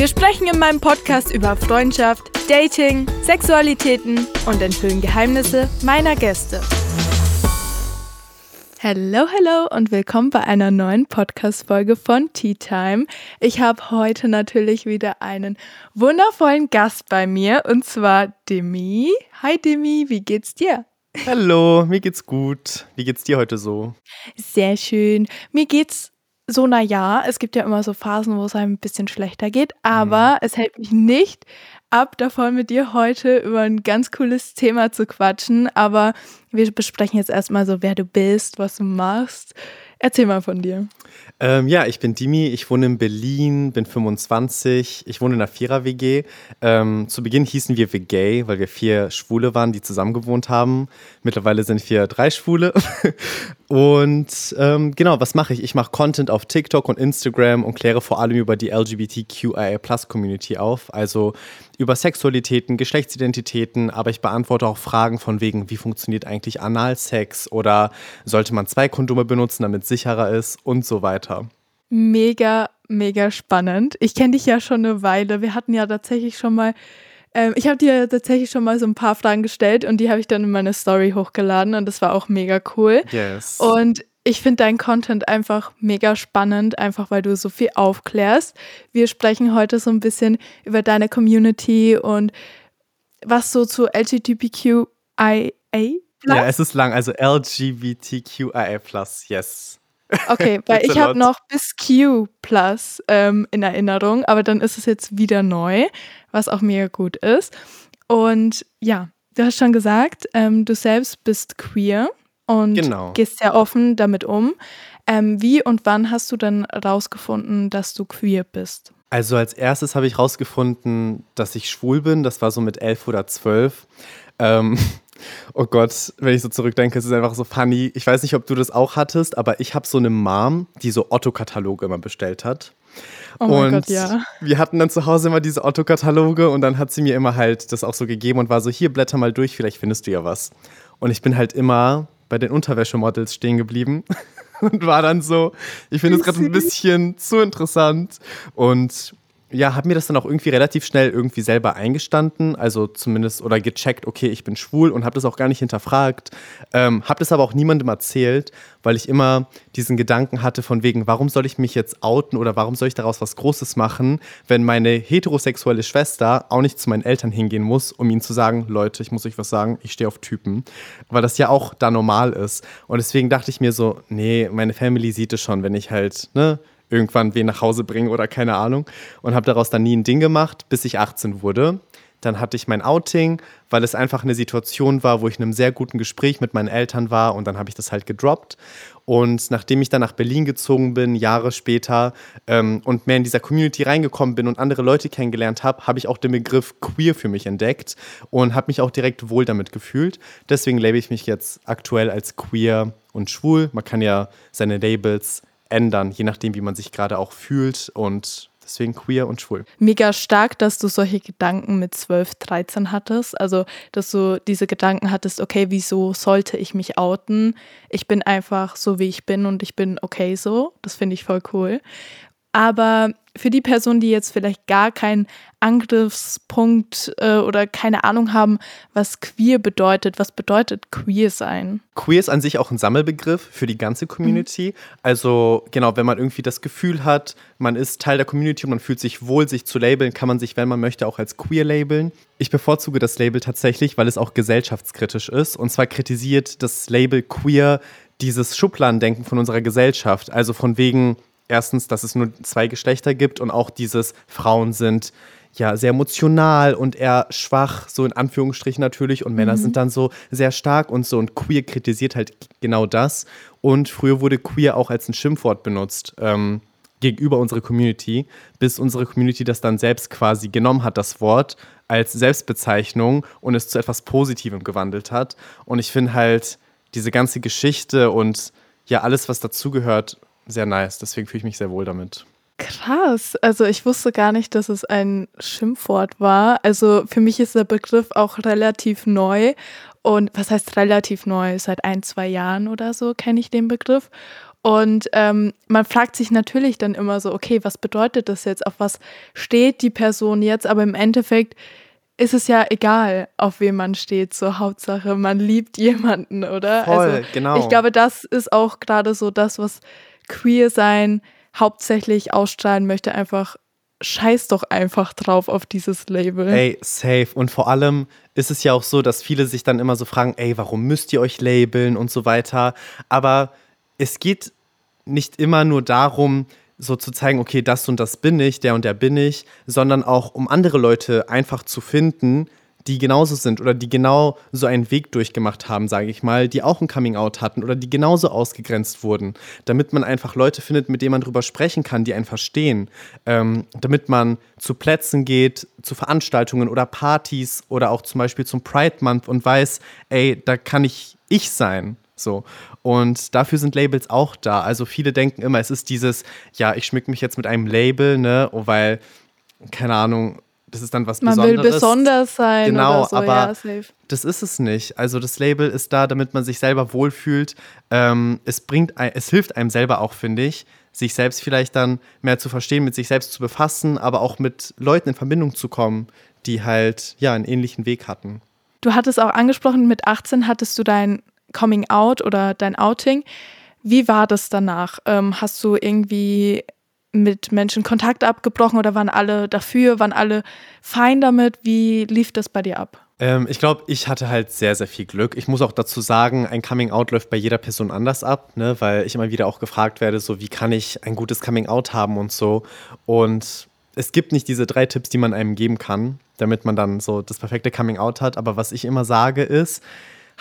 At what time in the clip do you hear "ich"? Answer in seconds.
13.40-13.60, 41.86-42.00, 42.46-42.70, 45.06-45.20, 55.52-55.62, 55.62-55.76, 64.10-64.20, 74.00-74.16, 77.56-77.66, 80.20-80.26, 84.24-84.42, 100.84-100.98, 120.06-120.18, 121.56-121.68, 126.34-126.42, 127.94-128.06, 129.60-129.74, 141.10-141.22, 145.90-146.00, 154.28-154.44, 158.96-159.08, 161.46-161.58, 162.88-162.94, 169.02-169.10, 169.82-169.92, 173.50-173.60, 175.74-175.90, 180.84-180.98, 182.56-182.68, 185.28-185.38, 187.70-187.74, 189.82-189.88, 195.98-196.06, 200.98-201.10, 216.56-216.74, 217.88-218.06, 219.08-219.26, 219.62-219.74, 221.14-221.24, 242.38-242.50, 275.78-275.90, 281.38-281.44, 283.64-283.86, 293.40-293.50, 307.58-307.70, 328.40-328.60, 329.18-329.44, 336.08-336.24, 350.82-351.16, 351.28-351.50, 356.74-356.86, 370.42-370.66, 393.48-393.58, 393.86-394.08, 395.36-395.46, 399.06-399.14, 400.72-401.04, 408.72-408.86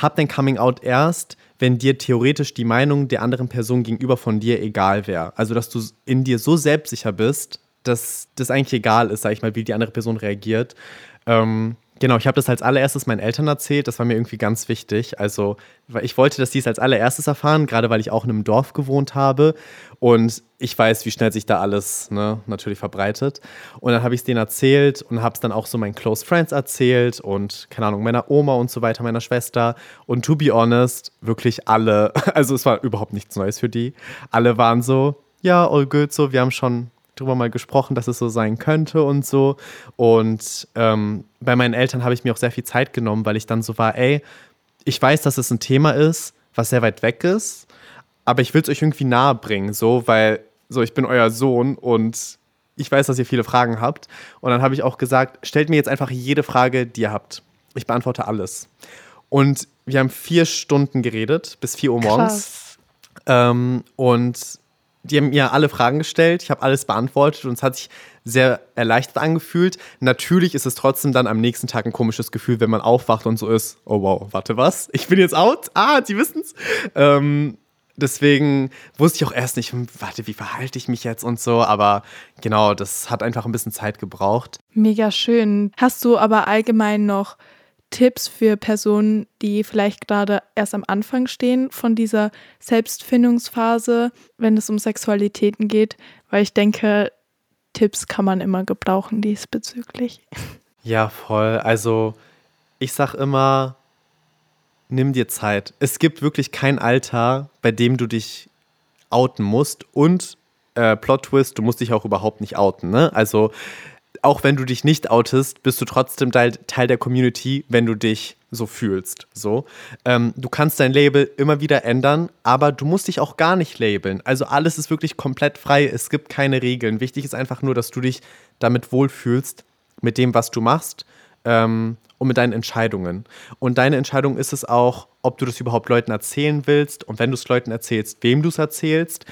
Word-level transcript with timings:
hab 0.01 0.15
dein 0.15 0.27
Coming 0.27 0.57
Out 0.57 0.83
erst, 0.83 1.37
wenn 1.59 1.77
dir 1.77 1.97
theoretisch 1.97 2.53
die 2.53 2.63
Meinung 2.63 3.07
der 3.07 3.21
anderen 3.21 3.49
Person 3.49 3.83
gegenüber 3.83 4.17
von 4.17 4.39
dir 4.39 4.61
egal 4.61 5.07
wäre. 5.07 5.37
Also, 5.37 5.53
dass 5.53 5.69
du 5.69 5.81
in 6.05 6.23
dir 6.23 6.39
so 6.39 6.57
selbstsicher 6.57 7.11
bist, 7.11 7.59
dass 7.83 8.29
das 8.35 8.49
eigentlich 8.49 8.73
egal 8.73 9.11
ist, 9.11 9.21
sag 9.21 9.31
ich 9.33 9.41
mal, 9.41 9.55
wie 9.55 9.63
die 9.63 9.73
andere 9.73 9.91
Person 9.91 10.17
reagiert. 10.17 10.75
Ähm, 11.25 11.75
Genau, 11.99 12.15
ich 12.15 12.27
habe 12.27 12.35
das 12.35 12.47
als 12.47 12.61
allererstes 12.61 13.07
meinen 13.07 13.19
Eltern 13.19 13.47
erzählt. 13.47 13.87
Das 13.87 13.99
war 13.99 14.05
mir 14.05 14.13
irgendwie 14.13 14.37
ganz 14.37 14.69
wichtig. 14.69 15.19
Also, 15.19 15.57
ich 16.01 16.17
wollte, 16.17 16.37
dass 16.37 16.49
die 16.51 16.59
es 16.59 16.67
als 16.67 16.79
allererstes 16.79 17.27
erfahren, 17.27 17.65
gerade 17.65 17.89
weil 17.89 17.99
ich 17.99 18.09
auch 18.09 18.23
in 18.23 18.29
einem 18.29 18.45
Dorf 18.45 18.71
gewohnt 18.71 19.15
habe. 19.15 19.53
Und 19.99 20.41
ich 20.59 20.77
weiß, 20.77 21.05
wie 21.05 21.11
schnell 21.11 21.33
sich 21.33 21.45
da 21.45 21.59
alles 21.59 22.09
ne, 22.09 22.39
natürlich 22.47 22.79
verbreitet. 22.79 23.41
Und 23.81 23.91
dann 23.91 24.01
habe 24.01 24.15
ich 24.15 24.21
es 24.21 24.23
denen 24.23 24.37
erzählt 24.37 25.01
und 25.01 25.21
habe 25.21 25.33
es 25.33 25.41
dann 25.41 25.51
auch 25.51 25.65
so 25.65 25.77
meinen 25.77 25.93
Close 25.93 26.25
Friends 26.25 26.53
erzählt 26.53 27.19
und, 27.19 27.67
keine 27.69 27.87
Ahnung, 27.87 28.03
meiner 28.03 28.31
Oma 28.31 28.55
und 28.55 28.71
so 28.71 28.81
weiter, 28.81 29.03
meiner 29.03 29.21
Schwester. 29.21 29.75
Und 30.05 30.23
to 30.23 30.37
be 30.37 30.53
honest, 30.53 31.11
wirklich 31.19 31.67
alle, 31.67 32.13
also 32.33 32.55
es 32.55 32.65
war 32.65 32.81
überhaupt 32.81 33.11
nichts 33.11 33.35
Neues 33.35 33.59
für 33.59 33.69
die. 33.69 33.93
Alle 34.31 34.57
waren 34.57 34.81
so, 34.81 35.21
ja, 35.41 35.67
all 35.67 35.85
good, 35.85 36.13
so, 36.13 36.31
wir 36.31 36.39
haben 36.39 36.51
schon 36.51 36.91
drüber 37.19 37.35
mal 37.35 37.49
gesprochen, 37.49 37.95
dass 37.95 38.07
es 38.07 38.17
so 38.17 38.29
sein 38.29 38.57
könnte 38.57 39.03
und 39.03 39.25
so. 39.25 39.57
Und 39.95 40.67
ähm, 40.75 41.25
bei 41.39 41.55
meinen 41.55 41.73
Eltern 41.73 42.03
habe 42.03 42.13
ich 42.13 42.23
mir 42.23 42.33
auch 42.33 42.37
sehr 42.37 42.51
viel 42.51 42.63
Zeit 42.63 42.93
genommen, 42.93 43.25
weil 43.25 43.37
ich 43.37 43.45
dann 43.45 43.61
so 43.61 43.77
war, 43.77 43.97
ey, 43.97 44.21
ich 44.85 45.01
weiß, 45.01 45.21
dass 45.21 45.37
es 45.37 45.51
ein 45.51 45.59
Thema 45.59 45.91
ist, 45.91 46.33
was 46.55 46.69
sehr 46.69 46.81
weit 46.81 47.01
weg 47.01 47.23
ist, 47.23 47.67
aber 48.25 48.41
ich 48.41 48.53
will 48.53 48.61
es 48.61 48.69
euch 48.69 48.81
irgendwie 48.81 49.05
nahe 49.05 49.35
bringen, 49.35 49.73
so, 49.73 50.03
weil 50.07 50.41
so, 50.69 50.81
ich 50.81 50.93
bin 50.93 51.05
euer 51.05 51.31
Sohn 51.31 51.75
und 51.75 52.37
ich 52.75 52.91
weiß, 52.91 53.07
dass 53.07 53.19
ihr 53.19 53.25
viele 53.25 53.43
Fragen 53.43 53.81
habt. 53.81 54.07
Und 54.39 54.51
dann 54.51 54.61
habe 54.61 54.73
ich 54.73 54.83
auch 54.83 54.97
gesagt, 54.97 55.45
stellt 55.45 55.69
mir 55.69 55.75
jetzt 55.75 55.89
einfach 55.89 56.09
jede 56.09 56.43
Frage, 56.43 56.85
die 56.85 57.01
ihr 57.01 57.11
habt. 57.11 57.43
Ich 57.75 57.85
beantworte 57.85 58.27
alles. 58.27 58.69
Und 59.29 59.67
wir 59.85 59.99
haben 59.99 60.09
vier 60.09 60.45
Stunden 60.45 61.01
geredet, 61.01 61.57
bis 61.59 61.75
vier 61.75 61.91
Uhr 61.91 62.01
morgens. 62.01 62.77
Ähm, 63.25 63.83
und 63.95 64.59
die 65.03 65.17
haben 65.17 65.29
mir 65.29 65.53
alle 65.53 65.69
Fragen 65.69 65.99
gestellt, 65.99 66.43
ich 66.43 66.51
habe 66.51 66.61
alles 66.61 66.85
beantwortet 66.85 67.45
und 67.45 67.53
es 67.53 67.63
hat 67.63 67.75
sich 67.75 67.89
sehr 68.25 68.61
erleichtert 68.75 69.17
angefühlt. 69.17 69.77
Natürlich 69.99 70.55
ist 70.55 70.65
es 70.65 70.75
trotzdem 70.75 71.13
dann 71.13 71.27
am 71.27 71.39
nächsten 71.39 71.67
Tag 71.67 71.85
ein 71.85 71.93
komisches 71.93 72.31
Gefühl, 72.31 72.59
wenn 72.59 72.69
man 72.69 72.81
aufwacht 72.81 73.25
und 73.25 73.37
so 73.37 73.49
ist, 73.49 73.77
oh 73.85 74.01
wow, 74.01 74.27
warte 74.31 74.57
was, 74.57 74.89
ich 74.91 75.07
bin 75.07 75.19
jetzt 75.19 75.35
out? 75.35 75.71
Ah, 75.73 76.01
sie 76.03 76.17
wissen 76.17 76.41
es. 76.41 76.53
Ähm, 76.95 77.57
deswegen 77.95 78.71
wusste 78.97 79.17
ich 79.17 79.25
auch 79.25 79.33
erst 79.33 79.57
nicht, 79.57 79.71
hm, 79.71 79.87
warte, 79.99 80.27
wie 80.27 80.33
verhalte 80.33 80.77
ich 80.77 80.87
mich 80.87 81.03
jetzt 81.03 81.23
und 81.23 81.39
so, 81.39 81.61
aber 81.61 82.03
genau, 82.41 82.73
das 82.73 83.09
hat 83.09 83.23
einfach 83.23 83.45
ein 83.45 83.51
bisschen 83.51 83.71
Zeit 83.71 83.99
gebraucht. 83.99 84.59
Mega 84.73 85.11
schön. 85.11 85.71
Hast 85.77 86.03
du 86.03 86.17
aber 86.17 86.47
allgemein 86.47 87.05
noch 87.05 87.37
Tipps 87.89 88.27
für 88.27 88.55
Personen, 88.55 89.27
die 89.41 89.63
vielleicht 89.63 90.07
gerade 90.07 90.41
erst 90.55 90.75
am 90.75 90.83
Anfang 90.87 91.27
stehen 91.27 91.71
von 91.71 91.95
dieser 91.95 92.31
Selbstfindungsphase, 92.59 94.11
wenn 94.37 94.57
es 94.57 94.69
um 94.69 94.77
Sexualitäten 94.77 95.67
geht? 95.67 95.97
Weil 96.29 96.43
ich 96.43 96.53
denke, 96.53 97.11
Tipps 97.73 98.07
kann 98.07 98.25
man 98.25 98.41
immer 98.41 98.63
gebrauchen 98.63 99.21
diesbezüglich. 99.21 100.21
Ja, 100.83 101.09
voll. 101.09 101.57
Also 101.57 102.13
ich 102.79 102.93
sag 102.93 103.13
immer, 103.13 103.75
nimm 104.87 105.13
dir 105.13 105.27
Zeit. 105.27 105.73
Es 105.79 105.99
gibt 105.99 106.21
wirklich 106.21 106.51
kein 106.51 106.79
Alter, 106.79 107.49
bei 107.61 107.71
dem 107.71 107.97
du 107.97 108.07
dich 108.07 108.49
outen 109.09 109.43
musst 109.43 109.85
und 109.93 110.37
äh, 110.75 110.95
Plot 110.95 111.23
Twist, 111.23 111.57
du 111.57 111.61
musst 111.61 111.81
dich 111.81 111.93
auch 111.93 112.05
überhaupt 112.05 112.41
nicht 112.41 112.57
outen. 112.57 112.89
Ne? 112.89 113.11
Also 113.13 113.51
auch 114.21 114.43
wenn 114.43 114.55
du 114.55 114.65
dich 114.65 114.83
nicht 114.83 115.09
outest, 115.09 115.63
bist 115.63 115.79
du 115.81 115.85
trotzdem 115.85 116.31
Teil, 116.31 116.87
der 116.87 116.97
Community, 116.97 117.65
wenn 117.69 117.85
du 117.85 117.95
dich 117.95 118.37
so 118.51 118.65
fühlst. 118.65 119.27
So. 119.33 119.65
Ähm, 120.05 120.33
du 120.35 120.49
kannst 120.49 120.79
dein 120.79 120.93
Label 120.93 121.29
immer 121.37 121.61
wieder 121.61 121.85
ändern, 121.85 122.29
aber 122.43 122.71
du 122.71 122.85
musst 122.85 123.07
dich 123.07 123.19
auch 123.19 123.37
gar 123.37 123.55
nicht 123.55 123.79
labeln. 123.79 124.21
Also 124.23 124.45
alles 124.45 124.77
ist 124.77 124.89
wirklich 124.89 125.17
komplett 125.17 125.57
frei. 125.57 125.85
Es 125.85 126.09
gibt 126.09 126.29
keine 126.29 126.61
Regeln. 126.61 126.99
Wichtig 126.99 127.25
ist 127.25 127.35
einfach 127.35 127.61
nur, 127.61 127.75
dass 127.75 127.91
du 127.91 128.01
dich 128.01 128.21
damit 128.59 128.91
wohlfühlst, 128.91 129.65
mit 130.01 130.17
dem, 130.17 130.33
was 130.33 130.51
du 130.51 130.61
machst 130.61 131.05
ähm, 131.45 131.97
und 132.17 132.27
mit 132.27 132.37
deinen 132.37 132.53
Entscheidungen. 132.53 133.25
Und 133.59 133.77
deine 133.77 133.97
Entscheidung 133.97 134.37
ist 134.37 134.53
es 134.53 134.65
auch, 134.65 135.07
ob 135.21 135.37
du 135.37 135.45
das 135.45 135.59
überhaupt 135.59 135.89
Leuten 135.89 136.11
erzählen 136.11 136.65
willst 136.65 137.03
und 137.03 137.19
wenn 137.19 137.31
du 137.31 137.35
es 137.35 137.47
Leuten 137.47 137.71
erzählst, 137.71 138.19
wem 138.21 138.41
du 138.41 138.49
es 138.49 138.57
erzählst. 138.57 139.25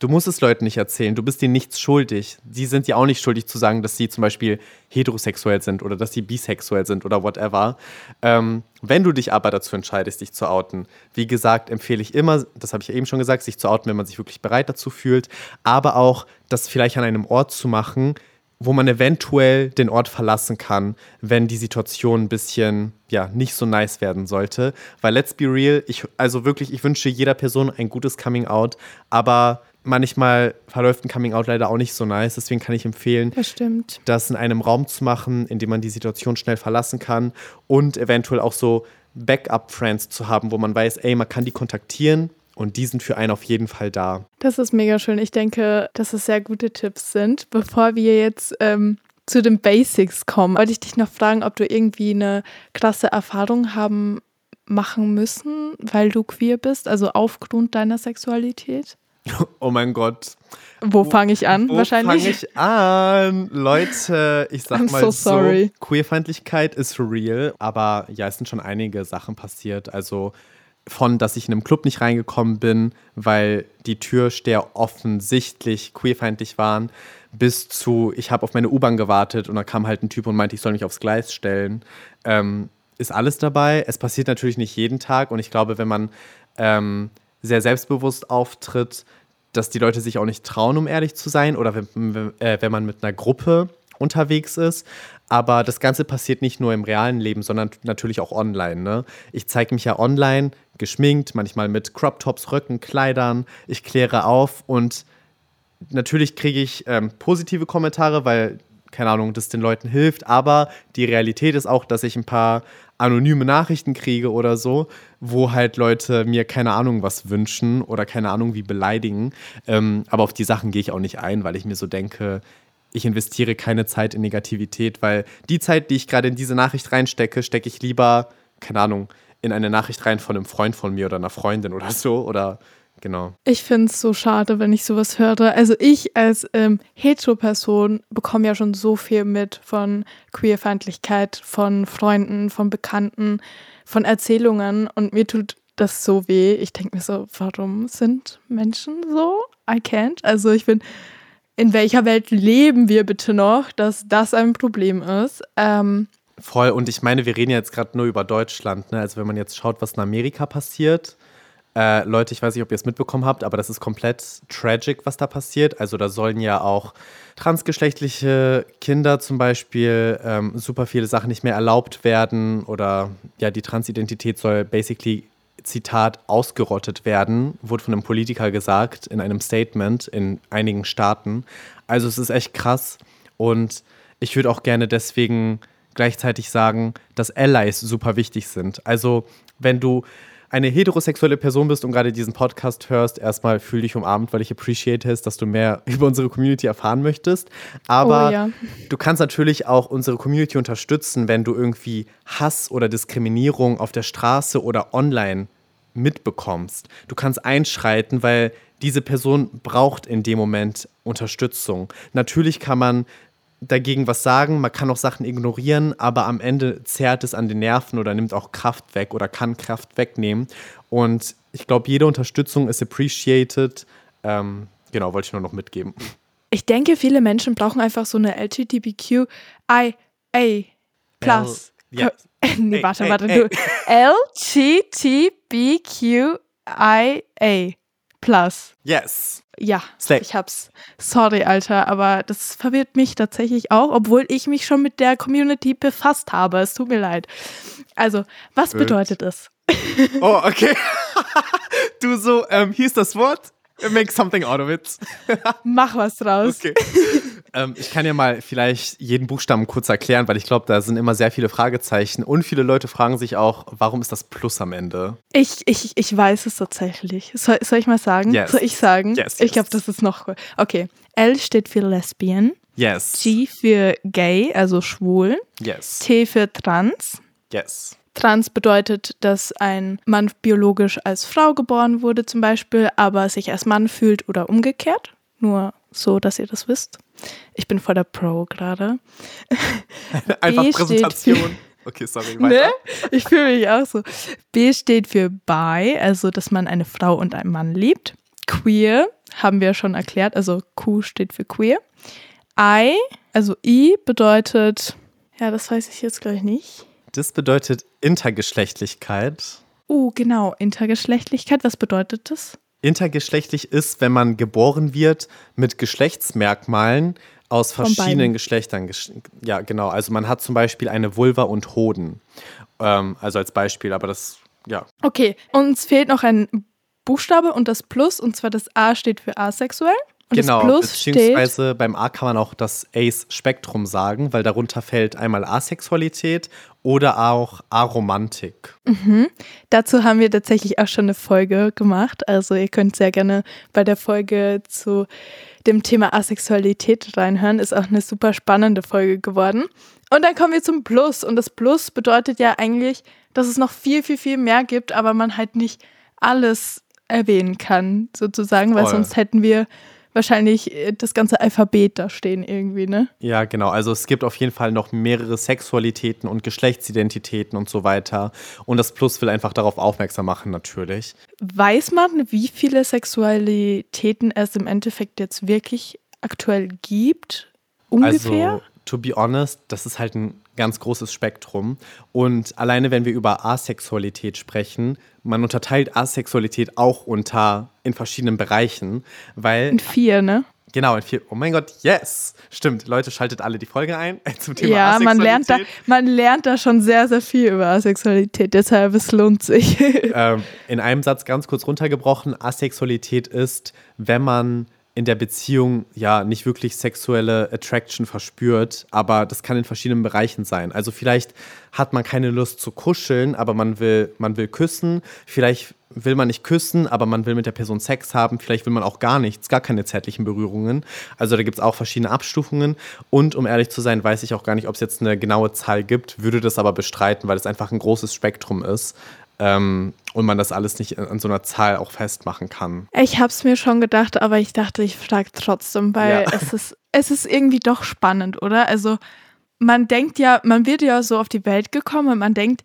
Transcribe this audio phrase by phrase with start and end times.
[0.00, 1.14] Du musst es Leuten nicht erzählen.
[1.14, 2.38] Du bist dir nichts schuldig.
[2.50, 5.94] Sie sind dir auch nicht schuldig zu sagen, dass sie zum Beispiel heterosexuell sind oder
[5.94, 7.76] dass sie bisexuell sind oder whatever.
[8.22, 12.44] Ähm, wenn du dich aber dazu entscheidest, dich zu outen, wie gesagt, empfehle ich immer,
[12.54, 14.70] das habe ich ja eben schon gesagt, sich zu outen, wenn man sich wirklich bereit
[14.70, 15.28] dazu fühlt,
[15.64, 18.14] aber auch das vielleicht an einem Ort zu machen,
[18.62, 23.64] wo man eventuell den Ort verlassen kann, wenn die Situation ein bisschen ja nicht so
[23.64, 24.74] nice werden sollte.
[25.00, 28.76] Weil let's be real, ich also wirklich, ich wünsche jeder Person ein gutes Coming Out,
[29.08, 32.34] aber manchmal verläuft ein Coming Out leider auch nicht so nice.
[32.34, 33.48] Deswegen kann ich empfehlen, Das
[34.04, 37.32] das in einem Raum zu machen, in dem man die Situation schnell verlassen kann
[37.66, 42.30] und eventuell auch so Backup-Friends zu haben, wo man weiß, ey, man kann die kontaktieren
[42.60, 44.26] und die sind für einen auf jeden Fall da.
[44.38, 45.16] Das ist mega schön.
[45.16, 47.48] Ich denke, dass es sehr gute Tipps sind.
[47.48, 51.64] Bevor wir jetzt ähm, zu den Basics kommen, wollte ich dich noch fragen, ob du
[51.64, 52.42] irgendwie eine
[52.74, 54.20] krasse Erfahrung haben
[54.66, 58.98] machen müssen, weil du queer bist, also aufgrund deiner Sexualität.
[59.60, 60.34] Oh mein Gott.
[60.80, 61.68] Wo fange ich an?
[61.68, 62.22] Wo Wahrscheinlich.
[62.22, 63.48] fange ich an?
[63.52, 65.72] Leute, ich sag I'm mal so so, sorry.
[65.80, 69.92] Queerfeindlichkeit ist real, aber ja, es sind schon einige Sachen passiert.
[69.92, 70.32] Also
[70.88, 76.90] von, dass ich in einem Club nicht reingekommen bin, weil die Türsteher offensichtlich queerfeindlich waren,
[77.32, 80.36] bis zu, ich habe auf meine U-Bahn gewartet und da kam halt ein Typ und
[80.36, 81.82] meinte, ich soll mich aufs Gleis stellen.
[82.24, 82.68] Ähm,
[82.98, 83.84] ist alles dabei.
[83.86, 86.10] Es passiert natürlich nicht jeden Tag und ich glaube, wenn man
[86.58, 87.10] ähm,
[87.40, 89.04] sehr selbstbewusst auftritt,
[89.52, 92.58] dass die Leute sich auch nicht trauen, um ehrlich zu sein, oder wenn, wenn, äh,
[92.60, 93.68] wenn man mit einer Gruppe
[94.00, 94.86] unterwegs ist.
[95.28, 98.80] Aber das Ganze passiert nicht nur im realen Leben, sondern natürlich auch online.
[98.80, 99.04] Ne?
[99.32, 103.46] Ich zeige mich ja online, geschminkt, manchmal mit Crop-Tops, Röcken, Kleidern.
[103.68, 105.04] Ich kläre auf und
[105.90, 108.58] natürlich kriege ich ähm, positive Kommentare, weil,
[108.90, 110.26] keine Ahnung, das den Leuten hilft.
[110.26, 112.62] Aber die Realität ist auch, dass ich ein paar
[113.00, 114.88] anonyme Nachrichten kriege oder so,
[115.20, 119.32] wo halt Leute mir keine Ahnung was wünschen oder keine Ahnung wie beleidigen.
[119.66, 122.42] Ähm, aber auf die Sachen gehe ich auch nicht ein, weil ich mir so denke,
[122.92, 126.90] ich investiere keine Zeit in Negativität, weil die Zeit, die ich gerade in diese Nachricht
[126.92, 128.28] reinstecke, stecke ich lieber,
[128.60, 129.08] keine Ahnung,
[129.42, 132.58] in eine Nachricht rein von einem Freund von mir oder einer Freundin oder so oder
[133.00, 133.34] genau.
[133.44, 135.54] Ich finde es so schade, wenn ich sowas höre.
[135.54, 142.50] Also ich als ähm, Hetero-Person bekomme ja schon so viel mit von Queerfeindlichkeit, von Freunden,
[142.50, 143.40] von Bekannten,
[143.84, 146.54] von Erzählungen und mir tut das so weh.
[146.54, 149.38] Ich denke mir so, warum sind Menschen so?
[149.68, 150.22] I can't.
[150.24, 150.82] Also ich bin,
[151.56, 155.42] in welcher Welt leben wir bitte noch, dass das ein Problem ist?
[155.56, 158.92] Ähm, Voll, und ich meine, wir reden jetzt gerade nur über Deutschland.
[158.92, 159.00] Ne?
[159.00, 161.16] Also wenn man jetzt schaut, was in Amerika passiert,
[161.76, 165.06] äh, Leute, ich weiß nicht, ob ihr es mitbekommen habt, aber das ist komplett tragic,
[165.06, 165.80] was da passiert.
[165.80, 166.94] Also da sollen ja auch
[167.36, 173.62] transgeschlechtliche Kinder zum Beispiel ähm, super viele Sachen nicht mehr erlaubt werden oder ja, die
[173.62, 175.29] Transidentität soll basically,
[175.62, 181.44] Zitat, ausgerottet werden, wurde von einem Politiker gesagt in einem Statement in einigen Staaten.
[181.86, 182.98] Also es ist echt krass
[183.36, 183.82] und
[184.20, 185.60] ich würde auch gerne deswegen
[185.94, 188.86] gleichzeitig sagen, dass Allies super wichtig sind.
[188.86, 189.24] Also
[189.58, 190.04] wenn du
[190.50, 194.50] eine heterosexuelle Person bist und gerade diesen Podcast hörst, erstmal fühl dich umarmt, weil ich
[194.50, 197.48] appreciate es, dass du mehr über unsere Community erfahren möchtest.
[197.86, 198.50] Aber Oh ja.
[198.88, 204.02] du kannst natürlich auch unsere Community unterstützen, wenn du irgendwie Hass oder Diskriminierung auf der
[204.02, 205.46] Straße oder online
[205.94, 206.88] mitbekommst.
[207.08, 208.52] Du kannst einschreiten, weil
[208.82, 211.92] diese Person braucht in dem Moment Unterstützung.
[212.12, 213.06] Natürlich kann man
[213.60, 217.58] dagegen was sagen, man kann auch Sachen ignorieren, aber am Ende zerrt es an den
[217.58, 220.46] Nerven oder nimmt auch Kraft weg oder kann Kraft wegnehmen.
[220.88, 223.86] Und ich glaube, jede Unterstützung ist appreciated.
[224.22, 225.94] Ähm, genau, wollte ich nur noch mitgeben.
[226.50, 229.26] Ich denke, viele Menschen brauchen einfach so eine LGBTQIA
[231.20, 231.72] plus.
[231.90, 232.10] Ja.
[232.58, 233.28] nee, warte, warte.
[233.28, 233.48] Du.
[235.46, 236.40] LGBTQIA
[238.20, 238.74] plus.
[238.84, 239.42] Yes.
[239.58, 240.20] Ja, Slay.
[240.20, 240.70] ich hab's.
[240.98, 245.74] Sorry, Alter, aber das verwirrt mich tatsächlich auch, obwohl ich mich schon mit der Community
[245.74, 246.60] befasst habe.
[246.60, 247.26] Es tut mir leid.
[247.94, 248.24] Also,
[248.54, 249.50] was bedeutet es?
[250.20, 250.74] Oh, okay.
[252.00, 253.52] du so, ähm, hier ist das Wort.
[253.90, 254.98] Make something out of it.
[255.64, 256.58] Mach was draus.
[256.58, 256.74] Okay.
[257.54, 260.96] Ähm, ich kann ja mal vielleicht jeden Buchstaben kurz erklären, weil ich glaube, da sind
[260.96, 264.72] immer sehr viele Fragezeichen und viele Leute fragen sich auch, warum ist das Plus am
[264.72, 265.16] Ende?
[265.32, 267.32] Ich, ich, ich weiß es tatsächlich.
[267.34, 268.32] Soll, soll ich mal sagen?
[268.32, 268.52] Yes.
[268.52, 269.14] Soll ich sagen?
[269.14, 269.52] Yes, Ich yes.
[269.52, 270.28] glaube, das ist noch.
[270.56, 270.88] Okay.
[271.14, 272.52] L steht für Lesbian.
[272.76, 273.20] Yes.
[273.22, 275.40] G für gay, also schwul.
[275.60, 275.98] Yes.
[275.98, 277.20] T für trans.
[277.52, 277.96] Yes.
[278.14, 283.66] Trans bedeutet, dass ein Mann biologisch als Frau geboren wurde zum Beispiel, aber sich als
[283.66, 285.14] Mann fühlt oder umgekehrt.
[285.38, 286.98] Nur so, dass ihr das wisst.
[287.54, 288.98] Ich bin voll der Pro gerade.
[290.40, 291.56] Einfach B steht Präsentation.
[291.84, 292.50] Okay, sorry, Ne?
[292.50, 292.70] weiter.
[293.10, 294.02] Ich fühle mich auch so.
[294.52, 298.14] B steht für bi, also dass man eine Frau und einen Mann liebt.
[298.46, 300.36] Queer, haben wir schon erklärt.
[300.36, 301.78] Also Q steht für queer.
[302.58, 302.94] I,
[303.32, 304.96] also I bedeutet,
[305.38, 306.84] ja, das weiß ich jetzt gleich nicht.
[307.12, 309.42] Das bedeutet Intergeschlechtlichkeit.
[309.86, 311.64] Oh, genau, Intergeschlechtlichkeit.
[311.64, 312.58] Was bedeutet das?
[312.82, 317.14] Intergeschlechtlich ist, wenn man geboren wird mit Geschlechtsmerkmalen
[317.48, 318.90] aus verschiedenen Geschlechtern.
[319.44, 319.88] Ja, genau.
[319.88, 322.20] Also man hat zum Beispiel eine Vulva und Hoden.
[322.78, 324.86] Ähm, also als Beispiel, aber das, ja.
[325.02, 326.48] Okay, uns fehlt noch ein
[327.04, 329.96] Buchstabe und das Plus, und zwar das A steht für asexuell.
[330.30, 334.80] Und genau, das beziehungsweise steht, beim A kann man auch das Ace-Spektrum sagen, weil darunter
[334.80, 336.48] fällt einmal Asexualität
[336.82, 338.74] oder auch Aromantik.
[338.84, 339.26] Mhm.
[339.70, 342.28] Dazu haben wir tatsächlich auch schon eine Folge gemacht.
[342.28, 345.06] Also ihr könnt sehr gerne bei der Folge zu
[345.66, 347.58] dem Thema Asexualität reinhören.
[347.58, 349.64] Ist auch eine super spannende Folge geworden.
[350.10, 351.24] Und dann kommen wir zum Plus.
[351.24, 353.02] Und das Plus bedeutet ja eigentlich,
[353.34, 355.82] dass es noch viel, viel, viel mehr gibt, aber man halt nicht
[356.16, 358.92] alles erwähnen kann, sozusagen, weil Voll.
[358.92, 359.66] sonst hätten wir
[360.12, 363.08] wahrscheinlich äh, das ganze Alphabet da stehen irgendwie, ne?
[363.18, 363.68] Ja, genau.
[363.68, 368.32] Also es gibt auf jeden Fall noch mehrere Sexualitäten und Geschlechtsidentitäten und so weiter.
[368.66, 371.14] Und das Plus will einfach darauf aufmerksam machen, natürlich.
[371.40, 377.52] Weiß man, wie viele Sexualitäten es im Endeffekt jetzt wirklich aktuell gibt?
[377.88, 378.52] Ungefähr?
[378.52, 381.78] Also, to be honest, das ist halt ein ganz großes Spektrum.
[382.12, 389.04] Und alleine, wenn wir über Asexualität sprechen, man unterteilt Asexualität auch unter in verschiedenen Bereichen,
[389.36, 389.68] weil.
[389.68, 390.44] In vier, ne?
[390.72, 391.22] Genau, in vier.
[391.30, 392.34] Oh mein Gott, yes!
[392.48, 395.16] Stimmt, Leute, schaltet alle die Folge ein zum Thema ja, Asexualität.
[395.16, 399.42] man lernt, da, man lernt da schon sehr, sehr viel über Asexualität, deshalb es lohnt
[399.42, 399.80] sich.
[399.80, 404.66] ähm, in einem Satz ganz kurz runtergebrochen: Asexualität ist, wenn man
[405.00, 410.44] in der Beziehung ja nicht wirklich sexuelle Attraction verspürt, aber das kann in verschiedenen Bereichen
[410.44, 410.72] sein.
[410.72, 411.32] Also vielleicht
[411.72, 415.00] hat man keine Lust zu kuscheln, aber man will, man will küssen.
[415.24, 418.40] Vielleicht will man nicht küssen, aber man will mit der Person Sex haben.
[418.40, 420.84] Vielleicht will man auch gar nichts, gar keine zärtlichen Berührungen.
[421.16, 422.76] Also da gibt es auch verschiedene Abstufungen.
[423.08, 425.52] Und um ehrlich zu sein, weiß ich auch gar nicht, ob es jetzt eine genaue
[425.52, 428.94] Zahl gibt, würde das aber bestreiten, weil es einfach ein großes Spektrum ist.
[429.40, 432.88] Ähm, und man das alles nicht an so einer Zahl auch festmachen kann.
[432.92, 436.32] Ich habe es mir schon gedacht, aber ich dachte, ich frage trotzdem, weil Ja.
[436.32, 438.68] es, ist, es ist irgendwie doch spannend, oder?
[438.68, 438.98] Also
[439.58, 442.62] man denkt ja, man wird ja so auf die Welt gekommen und man denkt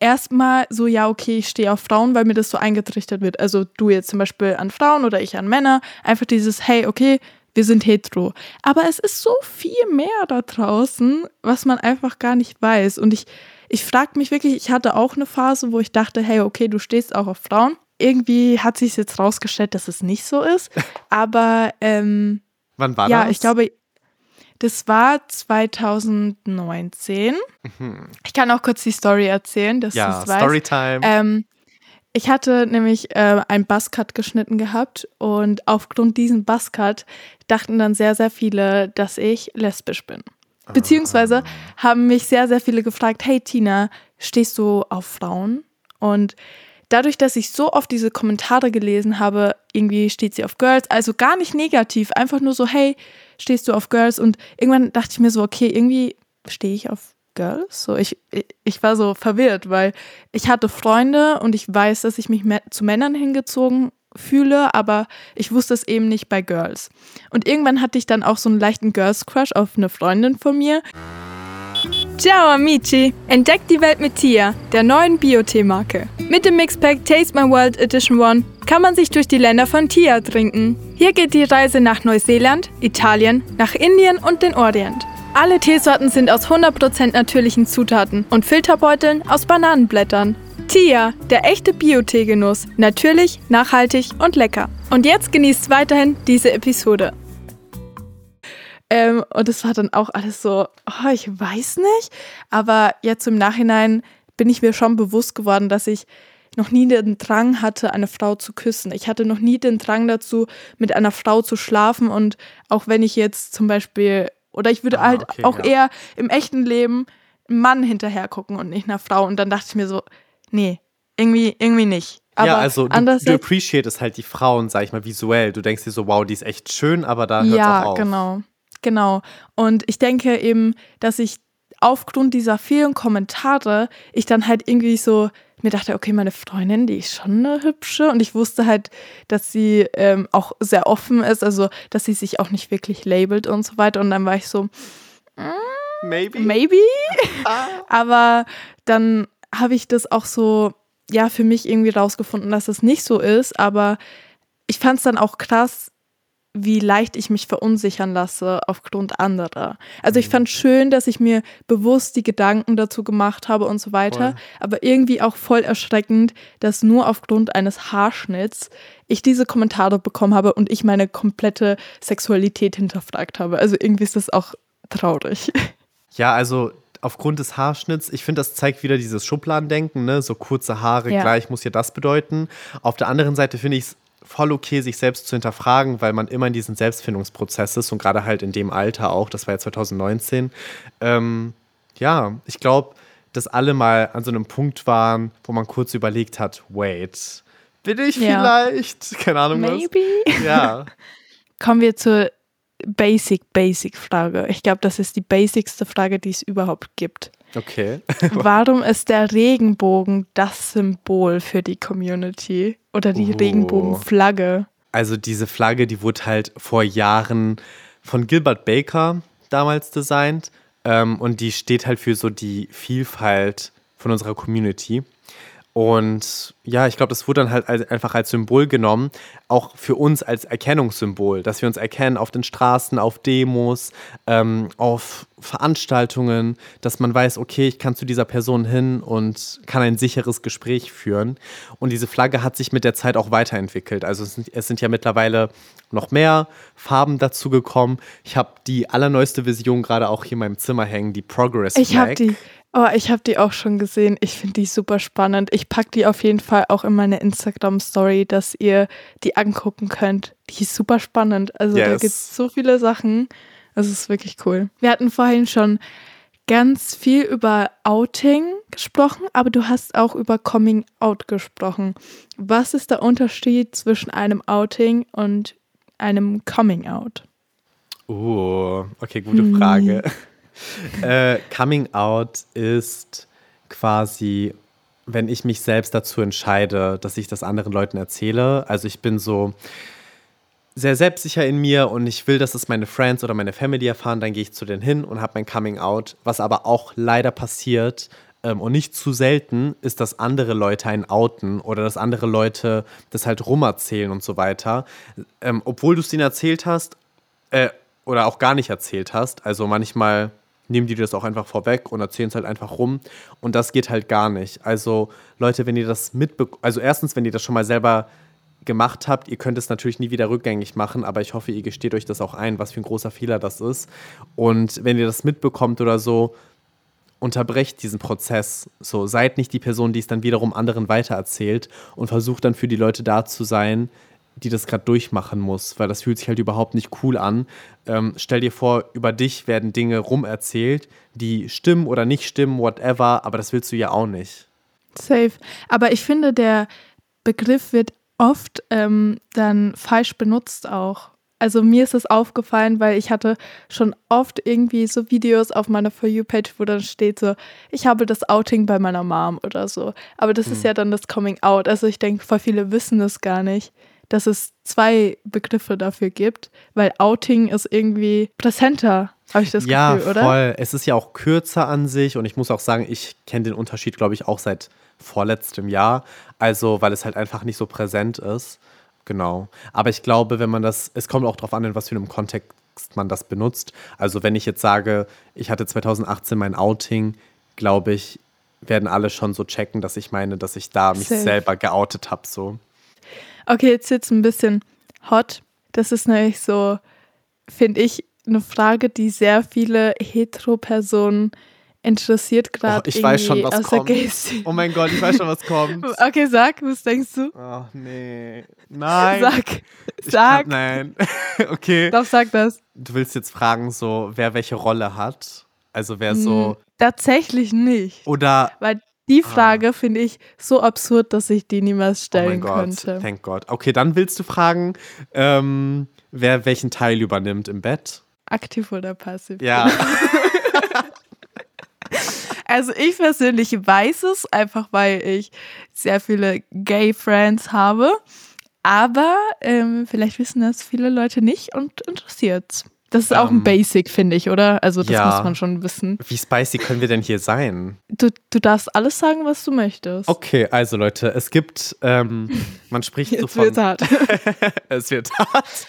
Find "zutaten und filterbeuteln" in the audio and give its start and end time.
87.66-89.26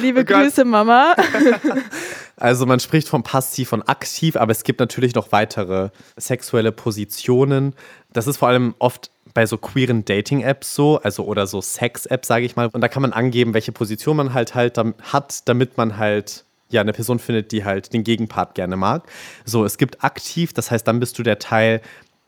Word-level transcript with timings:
Liebe 0.00 0.22
Oh. 0.22 0.24
Grüße, 0.24 0.64
Mama. 0.64 1.14
Also 2.36 2.66
man 2.66 2.80
spricht 2.80 3.08
von 3.08 3.22
passiv 3.22 3.72
und 3.72 3.82
aktiv, 3.88 4.36
aber 4.36 4.50
es 4.50 4.64
gibt 4.64 4.80
natürlich 4.80 5.14
noch 5.14 5.30
weitere 5.30 5.90
sexuelle 6.16 6.72
Positionen. 6.72 7.74
Das 8.12 8.26
ist 8.26 8.38
vor 8.38 8.48
allem 8.48 8.74
oft 8.80 9.10
bei 9.32 9.46
so 9.46 9.58
queeren 9.58 10.04
Dating-Apps 10.04 10.74
so, 10.74 10.98
also 10.98 11.24
oder 11.24 11.46
so 11.46 11.60
Sex-Apps, 11.60 12.26
sage 12.26 12.44
ich 12.44 12.56
mal. 12.56 12.68
Und 12.72 12.80
da 12.80 12.88
kann 12.88 13.02
man 13.02 13.12
angeben, 13.12 13.54
welche 13.54 13.70
Position 13.70 14.16
man 14.16 14.34
halt 14.34 14.54
halt 14.56 14.76
hat, 14.76 15.48
damit 15.48 15.76
man 15.76 15.98
halt 15.98 16.44
ja 16.72 16.80
eine 16.80 16.92
Person 16.92 17.18
findet, 17.18 17.52
die 17.52 17.64
halt 17.64 17.92
den 17.92 18.04
Gegenpart 18.04 18.54
gerne 18.54 18.76
mag. 18.76 19.04
So, 19.44 19.64
es 19.64 19.78
gibt 19.78 20.02
aktiv, 20.04 20.52
das 20.52 20.70
heißt, 20.70 20.86
dann 20.86 21.00
bist 21.00 21.18
du 21.18 21.22
der 21.22 21.38
Teil, 21.38 21.80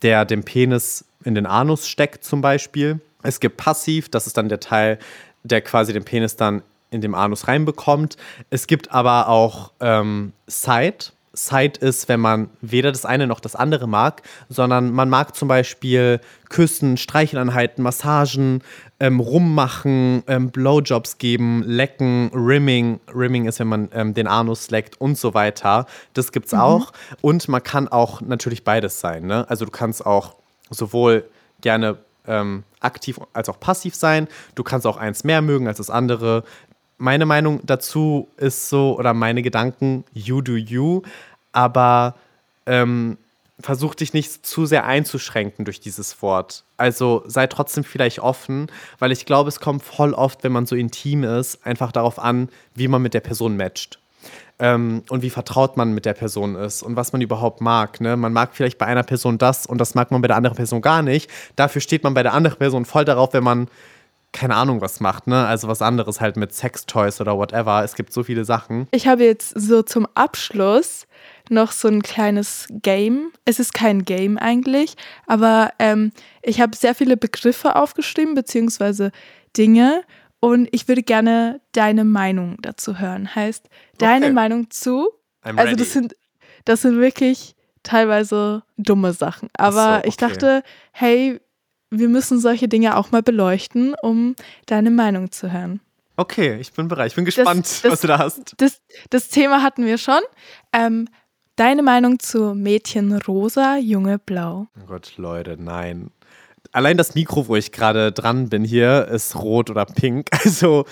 der 0.03 0.25
den 0.25 0.45
Penis 0.45 1.05
in 1.25 1.35
den 1.35 1.47
Anus 1.47 1.89
steckt 1.89 2.25
zum 2.25 2.41
Beispiel. 2.41 3.01
Es 3.23 3.41
gibt 3.41 3.57
passiv, 3.57 4.09
das 4.09 4.27
ist 4.27 4.37
dann 4.37 4.49
der 4.49 4.61
Teil, 4.61 4.99
der 5.43 5.63
quasi 5.63 5.93
den 5.93 6.05
Penis 6.05 6.37
dann 6.37 6.63
in 6.91 7.01
dem 7.01 7.15
Anus 7.15 7.49
reinbekommt. 7.49 8.17
Es 8.51 8.67
gibt 8.67 8.93
aber 8.93 9.29
auch 9.29 9.73
ähm, 9.81 10.33
Side. 10.47 11.07
Side 11.35 11.81
ist, 11.81 12.09
wenn 12.09 12.21
man 12.21 12.49
weder 12.61 12.93
das 12.93 13.05
eine 13.05 13.27
noch 13.27 13.41
das 13.41 13.57
andere 13.57 13.87
mag, 13.87 14.23
sondern 14.49 14.93
man 14.93 15.11
mag 15.11 15.35
zum 15.35 15.49
Beispiel 15.49 16.21
Küssen, 16.49 16.97
Streicheleinheiten, 16.97 17.83
Massagen, 17.83 18.63
ähm, 19.01 19.21
rummachen, 19.21 20.23
ähm, 20.29 20.51
Blowjobs 20.51 21.19
geben, 21.19 21.63
lecken, 21.65 22.31
Rimming. 22.33 23.01
Rimming 23.13 23.47
ist, 23.47 23.59
wenn 23.59 23.69
man 23.69 23.89
ähm, 23.93 24.15
den 24.15 24.27
Anus 24.27 24.71
leckt 24.71 25.01
und 25.01 25.19
so 25.19 25.35
weiter. 25.35 25.87
Das 26.13 26.33
gibt's 26.33 26.55
auch. 26.55 26.93
Und 27.21 27.49
man 27.49 27.63
kann 27.63 27.89
auch 27.89 28.21
natürlich 28.21 28.65
beides 28.65 29.01
sein. 29.01 29.27
Ne? 29.27 29.45
Also 29.49 29.65
du 29.65 29.71
kannst 29.71 30.07
auch 30.07 30.37
sowohl 30.71 31.25
gerne 31.61 31.99
ähm, 32.27 32.65
aktiv 32.81 33.21
als 33.33 33.49
auch 33.49 33.59
passiv 33.61 33.95
sein. 33.95 34.29
Du 34.55 34.63
kannst 34.63 34.87
auch 34.87 34.97
eins 34.97 35.25
mehr 35.25 35.43
mögen 35.43 35.69
als 35.69 35.79
das 35.79 35.91
andere. 35.91 36.45
Meine 36.99 37.27
Meinung 37.27 37.61
dazu 37.65 38.29
ist 38.37 38.69
so, 38.69 38.99
oder 38.99 39.15
meine 39.15 39.43
Gedanken, 39.43 40.05
you 40.13 40.41
do 40.41 40.57
you, 40.57 41.03
aber 41.53 42.15
ähm, 42.67 43.19
versuch 43.61 43.95
dich 43.95 44.13
nicht 44.13 44.47
zu 44.47 44.67
sehr 44.67 44.85
einzuschränken 44.85 45.65
durch 45.65 45.81
dieses 45.81 46.21
Wort. 46.23 46.65
Also 46.77 47.23
sei 47.27 47.47
trotzdem 47.47 47.85
vielleicht 47.85 48.21
offen, 48.21 48.69
weil 48.99 49.13
ich 49.13 49.27
glaube, 49.27 49.49
es 49.49 49.61
kommt 49.61 49.83
voll 49.83 50.13
oft, 50.15 50.45
wenn 50.45 50.53
man 50.53 50.67
so 50.67 50.77
intim 50.77 51.25
ist, 51.25 51.65
einfach 51.67 51.93
darauf 51.93 52.19
an, 52.19 52.49
wie 52.75 52.89
man 52.89 53.03
mit 53.03 53.15
der 53.15 53.21
Person 53.21 53.57
matcht 53.57 53.99
ähm, 54.59 55.03
und 55.09 55.23
wie 55.23 55.31
vertraut 55.31 55.77
man 55.77 55.93
mit 55.93 56.05
der 56.07 56.15
Person 56.15 56.55
ist 56.57 56.83
und 56.83 56.97
was 56.97 57.13
man 57.13 57.23
überhaupt 57.23 57.61
mag. 57.61 58.01
Ne? 58.01 58.17
Man 58.17 58.33
mag 58.33 58.51
vielleicht 58.53 58.79
bei 58.79 58.87
einer 58.87 59.03
Person 59.03 59.39
das 59.39 59.67
und 59.67 59.79
das 59.79 59.95
mag 59.95 60.11
man 60.11 60.23
bei 60.23 60.29
der 60.29 60.37
anderen 60.37 60.57
Person 60.57 60.81
gar 60.81 61.03
nicht. 61.03 61.31
Dafür 61.57 61.81
steht 61.81 62.05
man 62.05 62.15
bei 62.15 62.23
der 62.23 62.35
anderen 62.35 62.59
Person 62.59 62.85
voll 62.85 63.05
darauf, 63.05 63.33
wenn 63.33 63.45
man 63.45 63.69
keine 64.35 64.57
Ahnung 64.57 64.81
was 64.83 65.01
macht, 65.01 65.27
ne? 65.27 65.47
Also 65.47 65.69
was 65.69 65.81
anderes 65.81 66.21
halt 66.21 66.37
mit 66.37 66.53
Sextoys 66.53 67.21
oder 67.21 67.39
whatever. 67.39 67.83
Es 67.83 67.95
gibt 67.95 68.13
so 68.13 68.23
viele 68.25 68.45
Sachen. 68.45 68.87
Ich 68.91 69.07
habe 69.07 69.25
jetzt 69.25 69.51
so 69.59 69.83
zum 69.83 70.07
Abschluss 70.15 71.07
noch 71.49 71.73
so 71.73 71.89
ein 71.89 72.03
kleines 72.03 72.67
Game. 72.83 73.33
Es 73.45 73.59
ist 73.61 73.73
kein 73.73 74.05
Game 74.05 74.37
eigentlich, 74.37 74.97
aber 75.27 75.71
ähm, 75.79 76.13
ich 76.43 76.61
habe 76.61 76.77
sehr 76.77 76.95
viele 76.95 77.17
Begriffe 77.17 77.77
aufgeschrieben, 77.77 78.35
beziehungsweise 78.35 79.13
Dinge. 79.57 80.03
Und 80.41 80.69
ich 80.73 80.89
würde 80.89 81.03
gerne 81.03 81.61
deine 81.73 82.05
Meinung 82.05 82.57
dazu 82.61 82.99
hören. 82.99 83.35
Heißt, 83.35 83.67
deine 83.97 84.27
Okay. 84.27 84.35
Meinung 84.35 84.71
zu. 84.71 85.09
I'm 85.43 85.57
Also 85.57 85.71
ready. 85.71 85.77
das 85.77 85.93
sind, 85.93 86.17
das 86.67 86.83
sind 86.83 86.99
wirklich 86.99 87.55
teilweise 87.83 88.63
dumme 88.77 89.13
Sachen. 89.13 89.49
Aber 89.57 90.01
so, 90.03 90.09
ich 90.09 90.15
okay. 90.15 90.27
dachte, 90.29 90.63
hey, 90.93 91.41
wir 91.99 92.09
müssen 92.09 92.39
solche 92.41 92.69
Dinge 92.69 92.97
auch 92.97 93.11
mal 93.11 93.23
beleuchten, 93.23 93.95
um 94.03 94.37
deine 94.67 94.91
Meinung 94.91 95.31
zu 95.33 95.53
hören. 95.53 95.81
Okay, 96.17 96.59
ich 96.61 96.73
bin 96.73 96.87
bereit. 96.89 97.09
Ich 97.09 97.17
bin 97.17 97.25
gespannt, 97.25 97.65
das- 97.67 97.85
was 97.85 98.01
du 98.01 98.07
da 98.07 98.19
hast. 98.19 98.55
Das, 98.59 98.81
das 99.11 99.29
Thema 99.29 99.63
hatten 99.63 99.85
wir 99.85 99.99
schon. 99.99 100.21
Ähm, 100.73 101.09
deine 101.57 101.83
Meinung 101.83 102.19
zu 102.21 102.55
Mädchen 102.55 103.13
rosa, 103.27 103.77
Junge 103.79 104.19
blau. 104.19 104.67
Oh 104.81 104.87
Gott, 104.87 105.15
Leute, 105.17 105.57
nein. 105.59 106.11
Allein 106.73 106.97
das 106.97 107.15
Mikro, 107.15 107.47
wo 107.49 107.57
ich 107.57 107.73
gerade 107.73 108.11
dran 108.13 108.49
bin 108.49 108.65
hier, 108.65 109.07
ist 109.09 109.37
rot 109.37 109.71
oder 109.71 109.85
pink. 109.87 110.29
Also 110.45 110.85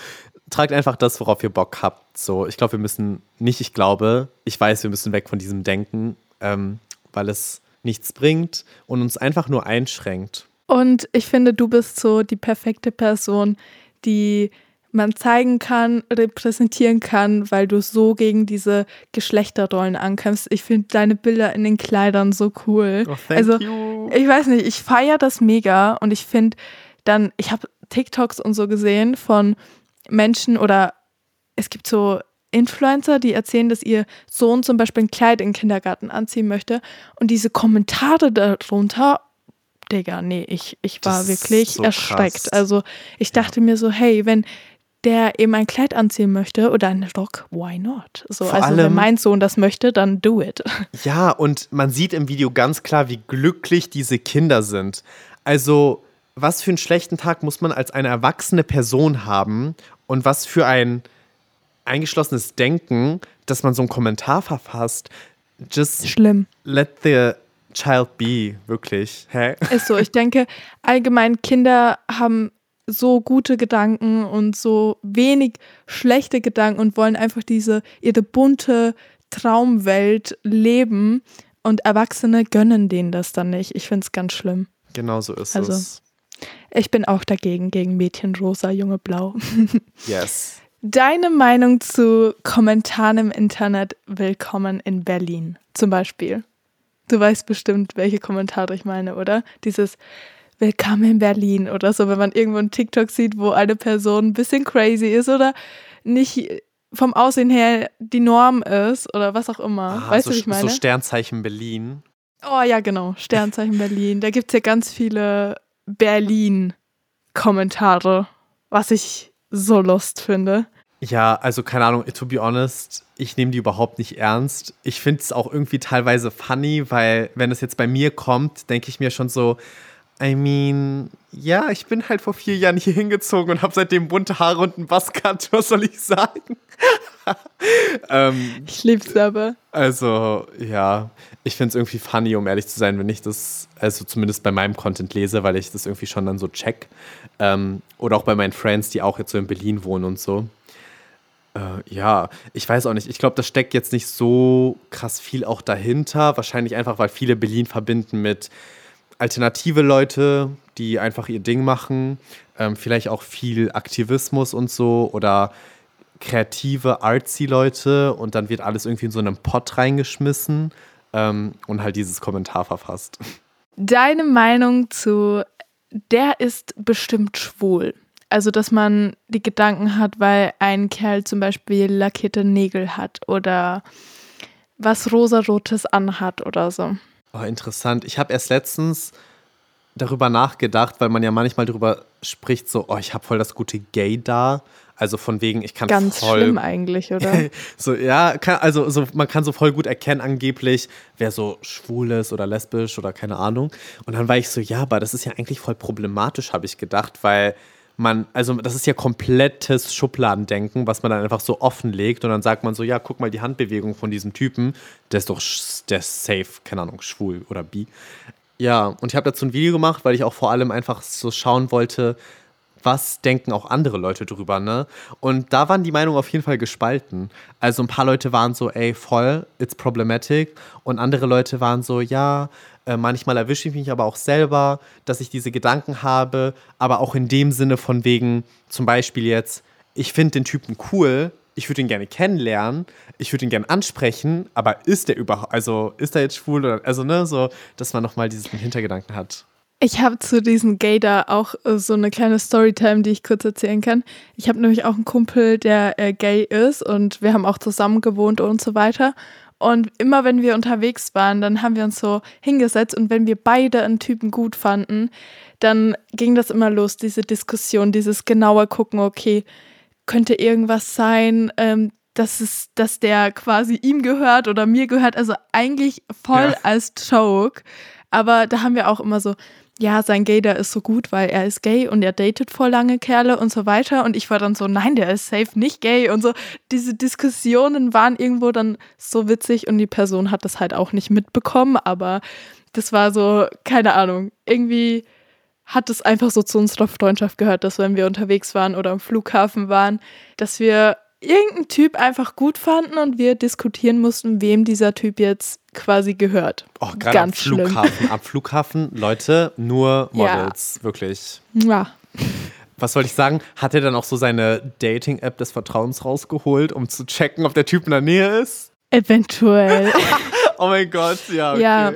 tragt 0.49 0.71
einfach 0.73 0.95
das, 0.97 1.19
worauf 1.19 1.41
ihr 1.41 1.49
Bock 1.49 1.81
habt. 1.81 2.17
So, 2.17 2.45
ich 2.45 2.57
glaube, 2.57 2.73
wir 2.73 2.79
müssen 2.79 3.21
nicht, 3.39 3.59
ich 3.61 3.73
glaube, 3.73 4.27
ich 4.45 4.59
weiß, 4.59 4.83
wir 4.83 4.89
müssen 4.89 5.11
weg 5.13 5.29
von 5.29 5.39
diesem 5.39 5.63
Denken, 5.63 6.15
ähm, 6.41 6.79
weil 7.11 7.27
es 7.29 7.61
nichts 7.81 8.13
bringt 8.13 8.63
und 8.85 9.01
uns 9.01 9.17
einfach 9.17 9.47
nur 9.49 9.65
einschränkt. 9.65 10.47
Und 10.73 11.07
ich 11.11 11.27
finde, 11.27 11.53
du 11.53 11.67
bist 11.67 11.99
so 11.99 12.23
die 12.23 12.35
perfekte 12.35 12.91
Person, 12.91 13.57
die 14.05 14.49
man 14.91 15.15
zeigen 15.15 15.59
kann, 15.59 16.01
repräsentieren 16.11 16.99
kann, 16.99 17.51
weil 17.51 17.67
du 17.67 17.79
so 17.79 18.15
gegen 18.15 18.47
diese 18.47 18.87
Geschlechterrollen 19.11 19.95
ankämpfst. 19.95 20.47
Ich 20.49 20.63
finde 20.63 20.87
deine 20.87 21.13
Bilder 21.13 21.53
in 21.53 21.63
den 21.63 21.77
Kleidern 21.77 22.31
so 22.31 22.51
cool. 22.65 23.05
Oh, 23.07 23.15
also, 23.29 23.59
you. 23.59 24.09
ich 24.15 24.27
weiß 24.27 24.47
nicht, 24.47 24.65
ich 24.65 24.81
feiere 24.81 25.19
das 25.19 25.41
mega 25.41 25.93
und 25.97 26.09
ich 26.09 26.25
finde 26.25 26.57
dann, 27.03 27.31
ich 27.37 27.51
habe 27.51 27.69
TikToks 27.89 28.39
und 28.39 28.55
so 28.55 28.67
gesehen 28.67 29.15
von 29.15 29.55
Menschen 30.09 30.57
oder 30.57 30.95
es 31.55 31.69
gibt 31.69 31.85
so 31.85 32.19
Influencer, 32.49 33.19
die 33.19 33.33
erzählen, 33.33 33.69
dass 33.69 33.83
ihr 33.83 34.07
Sohn 34.27 34.63
zum 34.63 34.77
Beispiel 34.77 35.03
ein 35.03 35.11
Kleid 35.11 35.39
den 35.39 35.53
Kindergarten 35.53 36.09
anziehen 36.09 36.47
möchte 36.47 36.81
und 37.19 37.29
diese 37.29 37.51
Kommentare 37.51 38.31
darunter, 38.31 39.21
Digga, 39.93 40.21
nee, 40.21 40.43
ich, 40.49 40.77
ich 40.81 40.99
war 41.03 41.19
Das 41.19 41.27
wirklich 41.29 41.73
so 41.75 41.83
erschreckt. 41.83 42.33
krass. 42.43 42.49
Also 42.49 42.83
ich 43.19 43.31
dachte 43.31 43.61
mir 43.61 43.77
so, 43.77 43.89
hey, 43.91 44.25
wenn 44.25 44.43
der 45.05 45.37
eben 45.39 45.53
ein 45.55 45.67
Kleid 45.67 45.93
anziehen 45.93 46.31
möchte 46.31 46.71
oder 46.71 46.87
einen 46.87 47.09
Rock, 47.17 47.45
why 47.51 47.77
not? 47.77 48.25
So, 48.29 48.45
Vor 48.45 48.53
also 48.53 48.69
wenn 48.71 48.79
allem- 48.85 48.93
mein 48.93 49.17
Sohn 49.17 49.39
das 49.39 49.57
möchte, 49.57 49.91
dann 49.93 50.21
do 50.21 50.41
it. 50.41 50.63
Ja, 51.03 51.29
und 51.29 51.67
man 51.71 51.89
sieht 51.89 52.13
im 52.13 52.27
Video 52.29 52.49
ganz 52.51 52.83
klar, 52.83 53.09
wie 53.09 53.19
glücklich 53.27 53.89
diese 53.89 54.17
Kinder 54.19 54.63
sind. 54.63 55.03
Also, 55.43 56.03
was 56.35 56.61
für 56.63 56.71
einen 56.71 56.77
schlechten 56.77 57.17
Tag 57.17 57.43
muss 57.43 57.61
man 57.61 57.71
als 57.73 57.91
eine 57.91 58.07
erwachsene 58.07 58.63
Person 58.63 59.25
haben 59.25 59.75
und 60.07 60.25
was 60.25 60.45
für 60.45 60.65
ein 60.65 61.03
eingeschlossenes 61.85 62.55
Denken, 62.55 63.19
dass 63.45 63.63
man 63.63 63.73
so 63.73 63.81
einen 63.81 63.89
Kommentar 63.89 64.41
verfasst. 64.41 65.09
Just 65.71 66.07
Schlimm. 66.07 66.47
let 66.63 66.89
the 67.03 67.31
child 67.73 68.17
be, 68.17 68.55
wirklich. 68.67 69.27
Hä? 69.31 69.55
Ist 69.71 69.87
so. 69.87 69.97
Ich 69.97 70.11
denke, 70.11 70.45
allgemein 70.81 71.41
Kinder 71.41 71.99
haben 72.09 72.51
so 72.87 73.21
gute 73.21 73.57
Gedanken 73.57 74.25
und 74.25 74.55
so 74.55 74.97
wenig 75.03 75.53
schlechte 75.87 76.41
Gedanken 76.41 76.79
und 76.81 76.97
wollen 76.97 77.15
einfach 77.15 77.43
diese 77.43 77.81
ihre 78.01 78.21
bunte 78.23 78.93
Traumwelt 79.29 80.37
leben 80.43 81.21
und 81.63 81.85
Erwachsene 81.85 82.43
gönnen 82.43 82.89
denen 82.89 83.11
das 83.11 83.31
dann 83.31 83.49
nicht. 83.49 83.75
Ich 83.75 83.87
finde 83.87 84.03
es 84.05 84.11
ganz 84.11 84.33
schlimm. 84.33 84.67
Genau 84.93 85.21
so 85.21 85.33
ist 85.33 85.55
Also. 85.55 85.71
es. 85.73 86.01
Ich 86.71 86.91
bin 86.91 87.05
auch 87.05 87.23
dagegen, 87.23 87.71
gegen 87.71 87.95
Mädchen 87.97 88.35
rosa, 88.35 88.69
Junge 88.71 88.97
blau. 88.97 89.35
Yes. 90.07 90.59
Deine 90.81 91.29
Meinung 91.29 91.79
zu 91.79 92.35
Kommentaren 92.43 93.17
im 93.17 93.31
Internet 93.31 93.95
Willkommen 94.05 94.81
in 94.81 95.05
Berlin 95.05 95.57
zum 95.73 95.89
Beispiel. 95.89 96.43
Du 97.13 97.19
weißt 97.19 97.45
bestimmt, 97.45 97.91
welche 97.93 98.17
Kommentare 98.17 98.73
ich 98.73 98.85
meine, 98.85 99.15
oder? 99.15 99.43
Dieses 99.65 99.99
Willkommen 100.57 101.03
in 101.03 101.19
Berlin 101.19 101.69
oder 101.69 101.93
so, 101.93 102.07
wenn 102.07 102.17
man 102.17 102.31
irgendwo 102.31 102.57
einen 102.57 102.71
TikTok 102.71 103.11
sieht, 103.11 103.37
wo 103.37 103.51
eine 103.51 103.75
Person 103.75 104.29
ein 104.29 104.33
bisschen 104.33 104.63
crazy 104.63 105.13
ist 105.13 105.29
oder 105.29 105.53
nicht 106.03 106.49
vom 106.91 107.13
Aussehen 107.13 107.51
her 107.51 107.91
die 107.99 108.19
Norm 108.19 108.63
ist 108.63 109.13
oder 109.13 109.35
was 109.35 109.47
auch 109.47 109.59
immer. 109.59 110.05
Ah, 110.07 110.09
weißt 110.09 110.25
so, 110.25 110.31
du, 110.31 110.35
wie 110.35 110.39
ich 110.39 110.47
meine? 110.47 110.63
so 110.63 110.69
Sternzeichen 110.69 111.43
Berlin. 111.43 112.01
Oh 112.49 112.63
ja, 112.63 112.79
genau. 112.79 113.13
Sternzeichen 113.15 113.77
Berlin. 113.77 114.19
Da 114.19 114.31
gibt 114.31 114.49
es 114.49 114.53
ja 114.53 114.59
ganz 114.59 114.91
viele 114.91 115.57
Berlin-Kommentare, 115.85 118.25
was 118.71 118.89
ich 118.89 119.31
so 119.51 119.81
lost 119.81 120.19
finde. 120.19 120.65
Ja, 121.09 121.35
also 121.35 121.63
keine 121.63 121.83
Ahnung, 121.85 122.05
to 122.13 122.25
be 122.25 122.39
honest, 122.39 123.03
ich 123.17 123.35
nehme 123.35 123.51
die 123.51 123.57
überhaupt 123.57 123.97
nicht 123.97 124.17
ernst. 124.17 124.73
Ich 124.83 125.01
finde 125.01 125.21
es 125.21 125.33
auch 125.33 125.51
irgendwie 125.51 125.79
teilweise 125.79 126.31
funny, 126.31 126.89
weil 126.89 127.29
wenn 127.35 127.51
es 127.51 127.59
jetzt 127.59 127.75
bei 127.75 127.87
mir 127.87 128.11
kommt, 128.11 128.69
denke 128.69 128.87
ich 128.87 129.01
mir 129.01 129.11
schon 129.11 129.27
so, 129.27 129.57
I 130.21 130.35
mean, 130.35 131.09
ja, 131.33 131.69
ich 131.71 131.87
bin 131.87 132.07
halt 132.07 132.21
vor 132.21 132.33
vier 132.33 132.55
Jahren 132.55 132.77
hier 132.77 132.93
hingezogen 132.93 133.51
und 133.51 133.61
habe 133.61 133.73
seitdem 133.73 134.07
bunte 134.07 134.39
Haare 134.39 134.59
und 134.59 134.77
einen 134.77 134.87
Buzzcut, 134.87 135.49
was 135.51 135.67
soll 135.67 135.83
ich 135.83 135.99
sagen? 135.99 136.55
ähm, 138.09 138.63
Ich 138.65 138.85
lieb's 138.85 139.13
aber. 139.17 139.55
also, 139.73 140.47
ja, 140.57 141.09
ich 141.43 141.57
finde 141.57 141.69
es 141.69 141.75
irgendwie 141.75 141.99
funny, 141.99 142.37
um 142.37 142.47
ehrlich 142.47 142.67
zu 142.67 142.79
sein, 142.79 142.97
wenn 142.97 143.09
ich 143.09 143.21
das, 143.21 143.67
also 143.77 144.05
zumindest 144.05 144.41
bei 144.43 144.51
meinem 144.51 144.77
Content 144.77 145.13
lese, 145.13 145.43
weil 145.43 145.57
ich 145.57 145.71
das 145.71 145.85
irgendwie 145.85 146.07
schon 146.07 146.25
dann 146.25 146.39
so 146.39 146.47
check. 146.47 146.87
Ähm, 147.39 147.81
oder 147.97 148.15
auch 148.15 148.23
bei 148.23 148.35
meinen 148.35 148.53
Friends, 148.53 148.89
die 148.89 149.01
auch 149.01 149.19
jetzt 149.19 149.31
so 149.31 149.37
in 149.37 149.47
Berlin 149.47 149.83
wohnen 149.83 150.05
und 150.05 150.19
so. 150.19 150.47
Äh, 151.55 151.83
ja, 151.89 152.29
ich 152.53 152.67
weiß 152.67 152.85
auch 152.85 152.93
nicht. 152.93 153.07
Ich 153.07 153.19
glaube, 153.19 153.35
das 153.35 153.47
steckt 153.47 153.73
jetzt 153.73 153.93
nicht 153.93 154.07
so 154.07 154.77
krass 154.89 155.19
viel 155.19 155.45
auch 155.45 155.61
dahinter. 155.61 156.35
Wahrscheinlich 156.37 156.75
einfach, 156.75 156.99
weil 156.99 157.09
viele 157.09 157.35
Berlin 157.35 157.65
verbinden 157.65 158.21
mit 158.21 158.49
alternative 159.19 159.81
Leute, 159.81 160.49
die 160.77 160.99
einfach 160.99 161.29
ihr 161.29 161.39
Ding 161.39 161.63
machen. 161.63 162.17
Ähm, 162.57 162.75
vielleicht 162.75 163.07
auch 163.07 163.21
viel 163.21 163.71
Aktivismus 163.71 164.53
und 164.53 164.69
so 164.69 165.09
oder 165.13 165.51
kreative, 166.19 167.01
artsy 167.01 167.45
Leute 167.45 168.13
und 168.13 168.33
dann 168.35 168.49
wird 168.49 168.61
alles 168.61 168.85
irgendwie 168.85 169.07
in 169.07 169.11
so 169.11 169.19
einen 169.19 169.37
Pott 169.37 169.77
reingeschmissen 169.77 170.71
ähm, 171.11 171.53
und 171.67 171.83
halt 171.83 171.95
dieses 171.95 172.21
Kommentar 172.21 172.65
verfasst. 172.65 173.19
Deine 173.75 174.23
Meinung 174.23 174.89
zu, 174.89 175.43
der 176.11 176.39
ist 176.39 176.73
bestimmt 176.77 177.37
schwul. 177.37 177.93
Also, 178.33 178.49
dass 178.49 178.71
man 178.71 179.15
die 179.27 179.43
Gedanken 179.43 179.99
hat, 179.99 180.19
weil 180.19 180.53
ein 180.57 180.89
Kerl 180.89 181.23
zum 181.23 181.39
Beispiel 181.39 181.85
lackierte 181.85 182.43
Nägel 182.43 182.97
hat 182.97 183.19
oder 183.27 183.83
was 184.79 185.11
rosarotes 185.11 185.85
anhat 185.85 186.43
oder 186.43 186.71
so. 186.71 186.97
Oh, 187.31 187.43
interessant. 187.43 188.03
Ich 188.05 188.17
habe 188.17 188.33
erst 188.33 188.49
letztens 188.49 189.11
darüber 189.93 190.29
nachgedacht, 190.29 190.95
weil 190.97 191.09
man 191.09 191.21
ja 191.21 191.29
manchmal 191.29 191.67
darüber 191.67 192.05
spricht, 192.23 192.67
so, 192.69 192.85
oh, 192.87 192.97
ich 192.97 193.13
habe 193.13 193.23
voll 193.23 193.37
das 193.37 193.53
gute 193.53 193.77
Gay 193.77 194.19
da. 194.19 194.63
Also 194.95 195.17
von 195.17 195.39
wegen, 195.41 195.61
ich 195.61 195.75
kann 195.75 195.87
Ganz 195.87 196.17
voll. 196.17 196.39
schlimm 196.39 196.57
eigentlich, 196.57 197.13
oder? 197.13 197.31
so, 197.77 197.93
ja, 197.93 198.39
kann, 198.39 198.55
also 198.61 198.89
so, 198.89 199.05
man 199.13 199.27
kann 199.27 199.43
so 199.43 199.51
voll 199.51 199.73
gut 199.73 199.85
erkennen, 199.85 200.21
angeblich, 200.21 200.89
wer 201.19 201.29
so 201.29 201.59
schwul 201.61 202.09
ist 202.09 202.33
oder 202.33 202.47
lesbisch 202.47 202.97
oder 202.97 203.13
keine 203.13 203.35
Ahnung. 203.35 203.71
Und 204.07 204.15
dann 204.15 204.27
war 204.27 204.37
ich 204.37 204.49
so, 204.49 204.59
ja, 204.59 204.81
aber 204.81 204.99
das 204.99 205.13
ist 205.13 205.23
ja 205.23 205.33
eigentlich 205.33 205.59
voll 205.59 205.75
problematisch, 205.75 206.51
habe 206.51 206.65
ich 206.65 206.79
gedacht, 206.79 207.19
weil 207.21 207.53
man, 207.97 208.25
also 208.33 208.53
das 208.55 208.75
ist 208.75 208.87
ja 208.87 208.93
komplettes 208.93 209.93
Schubladendenken, 209.93 210.87
was 210.87 211.03
man 211.03 211.11
dann 211.11 211.23
einfach 211.23 211.39
so 211.39 211.61
offenlegt 211.61 212.23
und 212.23 212.31
dann 212.31 212.41
sagt 212.41 212.63
man 212.63 212.73
so, 212.73 212.83
ja, 212.83 212.99
guck 212.99 213.19
mal 213.19 213.29
die 213.29 213.41
Handbewegung 213.41 213.95
von 213.95 214.11
diesem 214.11 214.33
Typen, 214.33 214.73
der 215.11 215.19
ist 215.19 215.29
doch, 215.29 215.41
der 215.89 215.99
ist 215.99 216.23
safe, 216.23 216.61
keine 216.63 216.81
Ahnung, 216.81 217.01
schwul 217.01 217.45
oder 217.49 217.63
bi. 217.63 217.87
Ja, 218.57 218.87
und 218.87 219.11
ich 219.11 219.15
habe 219.15 219.29
dazu 219.29 219.45
ein 219.45 219.53
Video 219.53 219.73
gemacht, 219.73 220.05
weil 220.05 220.15
ich 220.15 220.23
auch 220.23 220.33
vor 220.33 220.51
allem 220.51 220.71
einfach 220.71 221.01
so 221.01 221.31
schauen 221.31 221.71
wollte, 221.71 222.15
was 222.83 223.21
denken 223.21 223.51
auch 223.51 223.69
andere 223.69 223.97
Leute 223.97 224.25
drüber, 224.25 224.59
ne? 224.59 224.87
Und 225.19 225.53
da 225.53 225.69
waren 225.69 225.83
die 225.83 225.91
Meinungen 225.91 226.17
auf 226.17 226.29
jeden 226.29 226.43
Fall 226.43 226.57
gespalten. 226.57 227.29
Also 227.59 227.83
ein 227.83 227.87
paar 227.87 228.05
Leute 228.05 228.31
waren 228.31 228.53
so, 228.53 228.69
ey, 228.69 228.93
voll, 228.93 229.47
it's 229.59 229.75
problematic. 229.75 230.55
Und 230.83 230.99
andere 230.99 231.25
Leute 231.25 231.61
waren 231.61 231.83
so, 231.83 232.01
ja, 232.01 232.49
äh, 232.85 232.97
manchmal 232.97 233.37
erwische 233.37 233.69
ich 233.69 233.75
mich 233.75 233.91
aber 233.91 234.05
auch 234.05 234.15
selber, 234.15 234.79
dass 235.05 235.21
ich 235.21 235.29
diese 235.29 235.51
Gedanken 235.51 236.03
habe, 236.03 236.53
aber 236.79 236.99
auch 236.99 237.15
in 237.15 237.27
dem 237.27 237.51
Sinne 237.51 237.77
von 237.77 238.03
wegen, 238.03 238.43
zum 238.67 238.85
Beispiel 238.85 239.25
jetzt, 239.25 239.63
ich 239.93 240.13
finde 240.13 240.31
den 240.31 240.45
Typen 240.45 240.75
cool, 240.91 241.31
ich 241.55 241.69
würde 241.69 241.81
ihn 241.81 241.87
gerne 241.87 242.07
kennenlernen, 242.07 242.85
ich 243.17 243.31
würde 243.31 243.45
ihn 243.45 243.49
gerne 243.49 243.69
ansprechen, 243.69 244.49
aber 244.53 244.85
ist 244.87 245.07
der 245.07 245.17
überhaupt, 245.17 245.53
also 245.53 245.93
ist 245.97 246.15
er 246.15 246.23
jetzt 246.23 246.35
schwul 246.35 246.65
oder, 246.65 246.81
also 246.83 247.03
ne, 247.03 247.25
so, 247.25 247.49
dass 247.77 247.93
man 247.93 248.03
nochmal 248.03 248.27
diesen 248.29 248.57
Hintergedanken 248.57 249.15
hat. 249.15 249.45
Ich 249.83 249.99
habe 249.99 250.17
zu 250.17 250.41
diesem 250.41 250.79
Gay 250.79 250.97
da 251.01 251.25
auch 251.27 251.55
äh, 251.65 251.77
so 251.77 251.93
eine 251.93 252.09
kleine 252.09 252.39
Storytime, 252.39 253.01
die 253.01 253.09
ich 253.09 253.21
kurz 253.21 253.43
erzählen 253.43 253.81
kann. 253.81 254.05
Ich 254.37 254.47
habe 254.47 254.61
nämlich 254.61 254.85
auch 254.85 254.93
einen 254.93 255.03
Kumpel, 255.03 255.57
der 255.57 255.99
äh, 255.99 256.13
gay 256.13 256.43
ist 256.43 256.81
und 256.81 257.21
wir 257.21 257.33
haben 257.33 257.45
auch 257.45 257.57
zusammen 257.57 257.99
gewohnt 257.99 258.39
und 258.39 258.61
so 258.61 258.75
weiter. 258.75 259.13
Und 259.59 259.89
immer 259.97 260.23
wenn 260.23 260.41
wir 260.41 260.55
unterwegs 260.55 261.13
waren, 261.15 261.41
dann 261.41 261.61
haben 261.61 261.75
wir 261.75 261.83
uns 261.83 261.99
so 261.99 262.21
hingesetzt 262.39 262.95
und 262.95 263.09
wenn 263.09 263.27
wir 263.27 263.35
beide 263.35 263.83
einen 263.83 263.99
Typen 263.99 264.31
gut 264.31 264.55
fanden, 264.55 265.09
dann 265.59 265.97
ging 266.13 266.33
das 266.33 266.49
immer 266.49 266.69
los, 266.69 266.95
diese 266.95 267.21
Diskussion, 267.21 267.91
dieses 267.91 268.23
genaue 268.23 268.67
Gucken, 268.67 269.01
okay, 269.01 269.43
könnte 270.05 270.35
irgendwas 270.35 270.95
sein, 270.95 271.51
ähm, 271.57 271.91
dass, 272.13 272.39
es, 272.39 272.69
dass 272.75 273.01
der 273.01 273.33
quasi 273.33 273.79
ihm 273.81 274.01
gehört 274.01 274.47
oder 274.47 274.65
mir 274.65 274.87
gehört. 274.87 275.17
Also 275.17 275.33
eigentlich 275.51 276.03
voll 276.23 276.51
ja. 276.53 276.57
als 276.63 276.93
Joke. 277.09 277.63
Aber 278.11 278.47
da 278.47 278.61
haben 278.61 278.75
wir 278.75 278.89
auch 278.89 278.99
immer 278.99 279.19
so, 279.19 279.33
ja, 279.79 280.03
sein 280.03 280.23
Gay, 280.23 280.41
der 280.41 280.57
ist 280.57 280.71
so 280.71 280.81
gut, 280.81 281.11
weil 281.11 281.29
er 281.29 281.45
ist 281.45 281.63
gay 281.63 281.87
und 281.87 282.03
er 282.03 282.13
datet 282.13 282.51
voll 282.51 282.69
lange 282.69 282.99
Kerle 282.99 283.37
und 283.37 283.51
so 283.51 283.65
weiter. 283.65 284.05
Und 284.05 284.15
ich 284.15 284.29
war 284.29 284.37
dann 284.37 284.53
so, 284.53 284.67
nein, 284.67 284.95
der 284.95 285.11
ist 285.11 285.27
safe 285.27 285.57
nicht 285.57 285.81
gay. 285.81 286.09
Und 286.09 286.21
so, 286.21 286.33
diese 286.71 286.93
Diskussionen 286.93 287.93
waren 287.93 288.15
irgendwo 288.15 288.51
dann 288.51 288.77
so 288.97 289.27
witzig 289.27 289.67
und 289.67 289.79
die 289.79 289.87
Person 289.87 290.29
hat 290.29 290.45
das 290.45 290.59
halt 290.59 290.73
auch 290.73 290.93
nicht 290.93 291.09
mitbekommen, 291.09 291.77
aber 291.77 292.21
das 292.73 292.91
war 292.91 293.11
so, 293.11 293.47
keine 293.63 293.93
Ahnung, 293.93 294.31
irgendwie 294.45 295.05
hat 295.65 295.89
es 295.89 296.01
einfach 296.01 296.31
so 296.31 296.43
zu 296.43 296.59
unserer 296.59 296.87
Freundschaft 296.87 297.37
gehört, 297.37 297.63
dass 297.63 297.79
wenn 297.79 297.95
wir 297.95 298.05
unterwegs 298.05 298.53
waren 298.53 298.75
oder 298.75 298.91
am 298.91 298.99
Flughafen 298.99 299.69
waren, 299.69 299.99
dass 300.37 300.59
wir 300.59 300.97
irgendeinen 301.23 301.67
Typ 301.67 301.95
einfach 301.99 302.35
gut 302.35 302.57
fanden 302.57 302.97
und 302.97 303.17
wir 303.17 303.35
diskutieren 303.35 303.99
mussten, 303.99 304.41
wem 304.41 304.65
dieser 304.65 304.93
Typ 304.93 305.19
jetzt 305.19 305.59
quasi 305.73 306.13
gehört. 306.13 306.65
Oh, 306.79 306.91
gerade 306.97 307.21
am 307.21 307.33
Flughafen. 307.33 308.11
Am 308.11 308.19
Flughafen, 308.19 308.89
Leute, 308.93 309.53
nur 309.57 310.09
Models, 310.13 310.75
ja. 310.77 310.83
wirklich. 310.83 311.41
Ja. 311.53 311.91
Was 312.77 312.95
wollte 312.95 313.07
ich 313.07 313.13
sagen? 313.13 313.39
Hat 313.55 313.73
er 313.73 313.81
dann 313.81 313.95
auch 313.95 314.03
so 314.03 314.17
seine 314.17 314.73
Dating-App 314.79 315.37
des 315.37 315.51
Vertrauens 315.51 316.05
rausgeholt, 316.05 316.73
um 316.73 316.89
zu 316.89 317.05
checken, 317.05 317.45
ob 317.45 317.53
der 317.53 317.65
Typ 317.65 317.85
in 317.85 317.91
der 317.91 318.01
Nähe 318.01 318.39
ist? 318.39 318.71
Eventuell. 318.89 319.91
oh 320.57 320.67
mein 320.67 320.89
Gott, 320.89 321.19
ja, 321.31 321.53
okay. 321.53 321.61
Ja, 321.61 321.93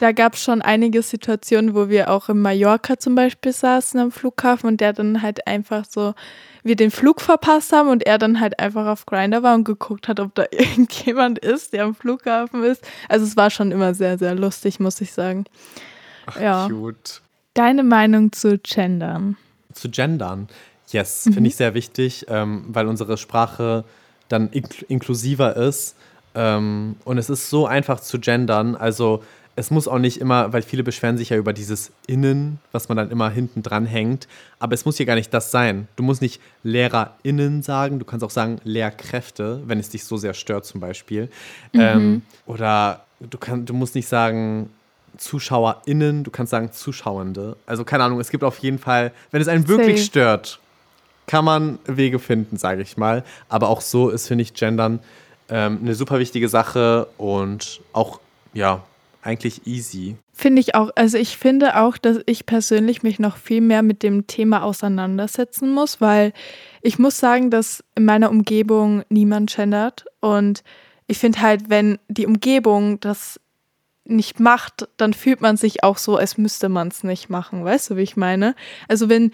da 0.00 0.12
gab 0.12 0.34
es 0.34 0.42
schon 0.42 0.62
einige 0.62 1.02
Situationen, 1.02 1.74
wo 1.74 1.88
wir 1.88 2.10
auch 2.10 2.28
in 2.28 2.40
Mallorca 2.40 2.98
zum 2.98 3.14
Beispiel 3.14 3.52
saßen 3.52 3.98
am 4.00 4.12
Flughafen 4.12 4.68
und 4.68 4.80
der 4.80 4.92
dann 4.92 5.22
halt 5.22 5.46
einfach 5.46 5.84
so 5.88 6.14
wir 6.62 6.76
den 6.76 6.90
Flug 6.90 7.20
verpasst 7.20 7.72
haben 7.72 7.88
und 7.88 8.06
er 8.06 8.18
dann 8.18 8.40
halt 8.40 8.58
einfach 8.58 8.86
auf 8.86 9.06
Grinder 9.06 9.42
war 9.42 9.54
und 9.54 9.64
geguckt 9.64 10.08
hat, 10.08 10.20
ob 10.20 10.34
da 10.34 10.44
irgendjemand 10.50 11.38
ist, 11.38 11.72
der 11.72 11.84
am 11.84 11.94
Flughafen 11.94 12.62
ist. 12.62 12.86
Also 13.08 13.26
es 13.26 13.36
war 13.36 13.50
schon 13.50 13.72
immer 13.72 13.94
sehr, 13.94 14.18
sehr 14.18 14.34
lustig, 14.34 14.80
muss 14.80 15.00
ich 15.00 15.12
sagen. 15.12 15.44
Ach, 16.26 16.40
ja. 16.40 16.68
Cute. 16.68 17.20
Deine 17.54 17.82
Meinung 17.82 18.32
zu 18.32 18.58
Gendern? 18.58 19.36
Zu 19.72 19.90
Gendern? 19.90 20.48
Yes, 20.88 21.26
mhm. 21.26 21.32
finde 21.34 21.48
ich 21.48 21.56
sehr 21.56 21.74
wichtig, 21.74 22.26
ähm, 22.28 22.64
weil 22.68 22.86
unsere 22.86 23.16
Sprache 23.16 23.84
dann 24.28 24.50
ink 24.50 24.84
inklusiver 24.88 25.56
ist. 25.56 25.96
Ähm, 26.34 26.96
und 27.04 27.18
es 27.18 27.28
ist 27.28 27.50
so 27.50 27.66
einfach 27.66 28.00
zu 28.00 28.18
gendern. 28.18 28.74
Also 28.74 29.22
es 29.54 29.70
muss 29.70 29.86
auch 29.86 29.98
nicht 29.98 30.18
immer, 30.18 30.52
weil 30.52 30.62
viele 30.62 30.82
beschweren 30.82 31.18
sich 31.18 31.30
ja 31.30 31.36
über 31.36 31.52
dieses 31.52 31.92
Innen, 32.06 32.58
was 32.72 32.88
man 32.88 32.96
dann 32.96 33.10
immer 33.10 33.28
hinten 33.28 33.62
dran 33.62 33.84
hängt. 33.84 34.26
Aber 34.58 34.74
es 34.74 34.84
muss 34.84 34.96
hier 34.96 35.06
gar 35.06 35.14
nicht 35.14 35.32
das 35.34 35.50
sein. 35.50 35.88
Du 35.96 36.02
musst 36.02 36.22
nicht 36.22 36.40
LehrerInnen 36.62 37.62
sagen, 37.62 37.98
du 37.98 38.04
kannst 38.04 38.24
auch 38.24 38.30
sagen 38.30 38.60
Lehrkräfte, 38.64 39.62
wenn 39.66 39.78
es 39.78 39.90
dich 39.90 40.04
so 40.04 40.16
sehr 40.16 40.32
stört, 40.32 40.64
zum 40.64 40.80
Beispiel. 40.80 41.28
Mhm. 41.72 41.80
Ähm, 41.80 42.22
oder 42.46 43.04
du, 43.20 43.36
kann, 43.36 43.66
du 43.66 43.74
musst 43.74 43.94
nicht 43.94 44.08
sagen 44.08 44.70
ZuschauerInnen, 45.18 46.24
du 46.24 46.30
kannst 46.30 46.50
sagen 46.50 46.72
Zuschauende. 46.72 47.56
Also 47.66 47.84
keine 47.84 48.04
Ahnung, 48.04 48.20
es 48.20 48.30
gibt 48.30 48.44
auf 48.44 48.58
jeden 48.58 48.78
Fall, 48.78 49.12
wenn 49.30 49.42
es 49.42 49.48
einen 49.48 49.68
wirklich 49.68 49.98
Safe. 49.98 50.06
stört, 50.06 50.60
kann 51.26 51.44
man 51.44 51.78
Wege 51.84 52.18
finden, 52.18 52.56
sage 52.56 52.80
ich 52.80 52.96
mal. 52.96 53.22
Aber 53.50 53.68
auch 53.68 53.82
so 53.82 54.08
ist, 54.08 54.28
finde 54.28 54.42
ich, 54.42 54.54
Gendern 54.54 55.00
ähm, 55.50 55.80
eine 55.82 55.94
super 55.94 56.18
wichtige 56.18 56.48
Sache 56.48 57.08
und 57.18 57.82
auch, 57.92 58.20
ja, 58.54 58.82
eigentlich 59.22 59.66
easy. 59.66 60.16
Finde 60.32 60.60
ich 60.60 60.74
auch. 60.74 60.90
Also 60.96 61.16
ich 61.16 61.36
finde 61.36 61.80
auch, 61.80 61.96
dass 61.96 62.18
ich 62.26 62.44
persönlich 62.44 63.02
mich 63.02 63.18
noch 63.18 63.36
viel 63.36 63.60
mehr 63.60 63.82
mit 63.82 64.02
dem 64.02 64.26
Thema 64.26 64.64
auseinandersetzen 64.64 65.72
muss, 65.72 66.00
weil 66.00 66.32
ich 66.82 66.98
muss 66.98 67.18
sagen, 67.18 67.50
dass 67.50 67.84
in 67.94 68.04
meiner 68.04 68.30
Umgebung 68.30 69.04
niemand 69.08 69.54
gendert. 69.54 70.04
Und 70.20 70.64
ich 71.06 71.18
finde 71.18 71.40
halt, 71.40 71.70
wenn 71.70 71.98
die 72.08 72.26
Umgebung 72.26 72.98
das 72.98 73.40
nicht 74.04 74.40
macht, 74.40 74.88
dann 74.96 75.14
fühlt 75.14 75.40
man 75.40 75.56
sich 75.56 75.84
auch 75.84 75.98
so, 75.98 76.16
als 76.16 76.36
müsste 76.36 76.68
man 76.68 76.88
es 76.88 77.04
nicht 77.04 77.30
machen. 77.30 77.64
Weißt 77.64 77.90
du, 77.90 77.96
wie 77.96 78.02
ich 78.02 78.16
meine? 78.16 78.56
Also 78.88 79.08
wenn 79.08 79.30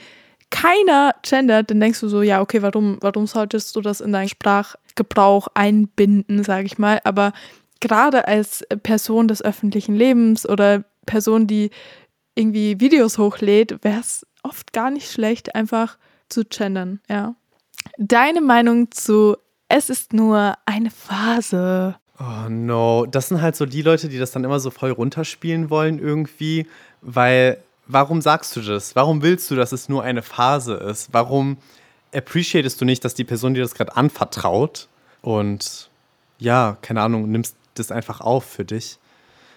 keiner 0.51 1.15
gendert, 1.23 1.71
dann 1.71 1.81
denkst 1.81 2.01
du 2.01 2.09
so, 2.09 2.21
ja, 2.21 2.43
okay, 2.43 2.61
warum, 2.61 2.99
warum 3.01 3.27
solltest 3.27 3.75
du 3.77 3.81
das 3.81 4.03
in 4.03 4.13
deinen 4.13 4.29
Sprachgebrauch 4.29 5.49
einbinden, 5.55 6.45
sage 6.45 6.67
ich 6.67 6.79
mal. 6.79 7.01
Aber 7.05 7.33
gerade 7.81 8.27
als 8.27 8.65
Person 8.83 9.29
des 9.29 9.43
öffentlichen 9.43 9.95
Lebens 9.95 10.49
oder 10.49 10.85
Person, 11.07 11.47
die 11.47 11.71
irgendwie 12.35 12.81
Videos 12.81 13.19
hochlädt, 13.19 13.83
wäre 13.83 14.01
es 14.01 14.27
oft 14.43 14.73
gar 14.73 14.91
nicht 14.91 15.11
schlecht, 15.11 15.55
einfach 15.55 15.99
zu 16.29 16.45
gendern, 16.45 17.01
ja. 17.09 17.35
Deine 17.97 18.41
Meinung 18.41 18.91
zu 18.91 19.37
Es 19.69 19.91
ist 19.91 20.13
nur 20.13 20.55
eine 20.67 20.91
Phase. 20.91 21.97
Oh 22.19 22.49
no, 22.49 23.07
das 23.07 23.29
sind 23.29 23.43
halt 23.43 23.55
so 23.55 23.67
die 23.67 23.83
Leute, 23.83 24.09
die 24.09 24.19
das 24.19 24.33
dann 24.33 24.45
immer 24.45 24.61
so 24.61 24.71
voll 24.71 24.91
runterspielen 24.91 25.71
wollen 25.71 25.99
irgendwie, 25.99 26.67
weil 27.01 27.63
warum 27.87 28.21
sagst 28.21 28.57
du 28.57 28.61
das? 28.61 28.97
Warum 28.97 29.23
willst 29.23 29.51
du, 29.51 29.55
dass 29.55 29.73
es 29.73 29.89
nur 29.89 30.03
eine 30.03 30.23
Phase 30.23 30.75
ist? 30.75 31.09
Warum 31.13 31.59
appreciatest 32.15 32.81
du 32.81 32.85
nicht, 32.85 33.05
dass 33.05 33.15
die 33.15 33.25
Person 33.25 33.55
dir 33.55 33.63
das 33.63 33.75
gerade 33.75 33.97
anvertraut 33.97 34.89
und 35.23 35.91
ja, 36.39 36.77
keine 36.83 37.03
Ahnung, 37.03 37.31
nimmst 37.31 37.57
das 37.79 37.91
einfach 37.91 38.21
auf 38.21 38.45
für 38.45 38.65
dich. 38.65 38.99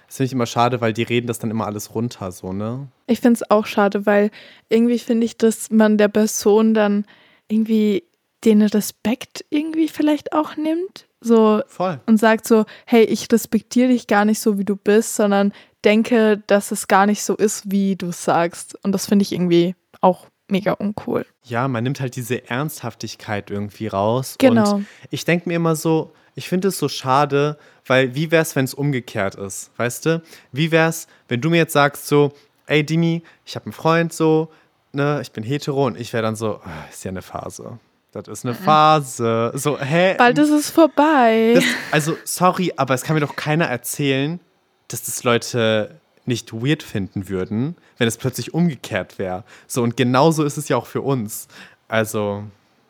Das 0.07 0.17
finde 0.17 0.27
ich 0.27 0.33
immer 0.33 0.45
schade, 0.45 0.81
weil 0.81 0.93
die 0.93 1.03
reden 1.03 1.27
das 1.27 1.39
dann 1.39 1.51
immer 1.51 1.65
alles 1.65 1.95
runter, 1.95 2.31
so, 2.31 2.51
ne? 2.51 2.87
Ich 3.07 3.21
finde 3.21 3.37
es 3.37 3.49
auch 3.49 3.65
schade, 3.65 4.05
weil 4.05 4.29
irgendwie 4.67 4.99
finde 4.99 5.25
ich, 5.25 5.37
dass 5.37 5.71
man 5.71 5.97
der 5.97 6.09
Person 6.09 6.73
dann 6.73 7.05
irgendwie 7.47 8.03
den 8.43 8.61
Respekt 8.61 9.45
irgendwie 9.49 9.87
vielleicht 9.87 10.33
auch 10.33 10.57
nimmt. 10.57 11.07
So 11.23 11.61
Voll. 11.67 11.99
und 12.07 12.17
sagt 12.17 12.47
so, 12.47 12.65
hey, 12.87 13.03
ich 13.03 13.31
respektiere 13.31 13.89
dich 13.89 14.07
gar 14.07 14.25
nicht 14.25 14.39
so, 14.39 14.57
wie 14.57 14.65
du 14.65 14.75
bist, 14.75 15.15
sondern 15.15 15.53
denke, 15.85 16.41
dass 16.47 16.71
es 16.71 16.87
gar 16.87 17.05
nicht 17.05 17.21
so 17.21 17.35
ist, 17.35 17.69
wie 17.69 17.95
du 17.95 18.11
sagst. 18.11 18.75
Und 18.83 18.91
das 18.91 19.05
finde 19.05 19.23
ich 19.23 19.31
irgendwie 19.31 19.75
auch 20.01 20.25
mega 20.49 20.73
uncool. 20.73 21.25
Ja, 21.43 21.67
man 21.67 21.83
nimmt 21.83 21.99
halt 21.99 22.15
diese 22.15 22.49
Ernsthaftigkeit 22.49 23.51
irgendwie 23.51 23.87
raus. 23.87 24.35
Genau. 24.39 24.75
Und 24.75 24.87
ich 25.11 25.23
denke 25.25 25.47
mir 25.47 25.55
immer 25.55 25.75
so, 25.75 26.11
ich 26.35 26.47
finde 26.47 26.69
es 26.69 26.77
so 26.77 26.87
schade, 26.87 27.57
weil 27.85 28.15
wie 28.15 28.31
wäre 28.31 28.41
es, 28.41 28.55
wenn 28.55 28.65
es 28.65 28.73
umgekehrt 28.73 29.35
ist, 29.35 29.71
weißt 29.77 30.05
du? 30.05 30.21
Wie 30.51 30.71
wäre 30.71 30.89
es, 30.89 31.07
wenn 31.27 31.41
du 31.41 31.49
mir 31.49 31.57
jetzt 31.57 31.73
sagst 31.73 32.07
so, 32.07 32.33
ey 32.67 32.85
Dimi, 32.85 33.23
ich 33.45 33.55
habe 33.55 33.65
einen 33.65 33.73
Freund 33.73 34.13
so, 34.13 34.51
ne, 34.93 35.19
ich 35.21 35.31
bin 35.31 35.43
hetero 35.43 35.85
und 35.85 35.99
ich 35.99 36.13
wäre 36.13 36.23
dann 36.23 36.35
so, 36.35 36.61
ah, 36.63 36.85
ist 36.89 37.03
ja 37.03 37.09
eine 37.09 37.21
Phase. 37.21 37.79
Das 38.11 38.27
ist 38.27 38.45
eine 38.45 38.55
Phase. 38.55 39.53
So, 39.55 39.79
hä? 39.79 40.15
Bald 40.17 40.37
ist 40.37 40.49
es 40.49 40.69
vorbei. 40.69 41.53
Das, 41.55 41.63
also, 41.91 42.17
sorry, 42.25 42.73
aber 42.75 42.93
es 42.93 43.03
kann 43.03 43.13
mir 43.13 43.21
doch 43.21 43.37
keiner 43.37 43.65
erzählen, 43.65 44.41
dass 44.89 45.03
das 45.03 45.23
Leute 45.23 46.01
nicht 46.25 46.51
weird 46.53 46.83
finden 46.83 47.29
würden, 47.29 47.77
wenn 47.97 48.07
es 48.07 48.17
plötzlich 48.17 48.53
umgekehrt 48.53 49.17
wäre. 49.17 49.45
So, 49.65 49.81
und 49.81 49.95
genauso 49.95 50.43
ist 50.43 50.57
es 50.57 50.67
ja 50.67 50.75
auch 50.75 50.87
für 50.87 51.01
uns. 51.01 51.47
Also, 51.87 52.43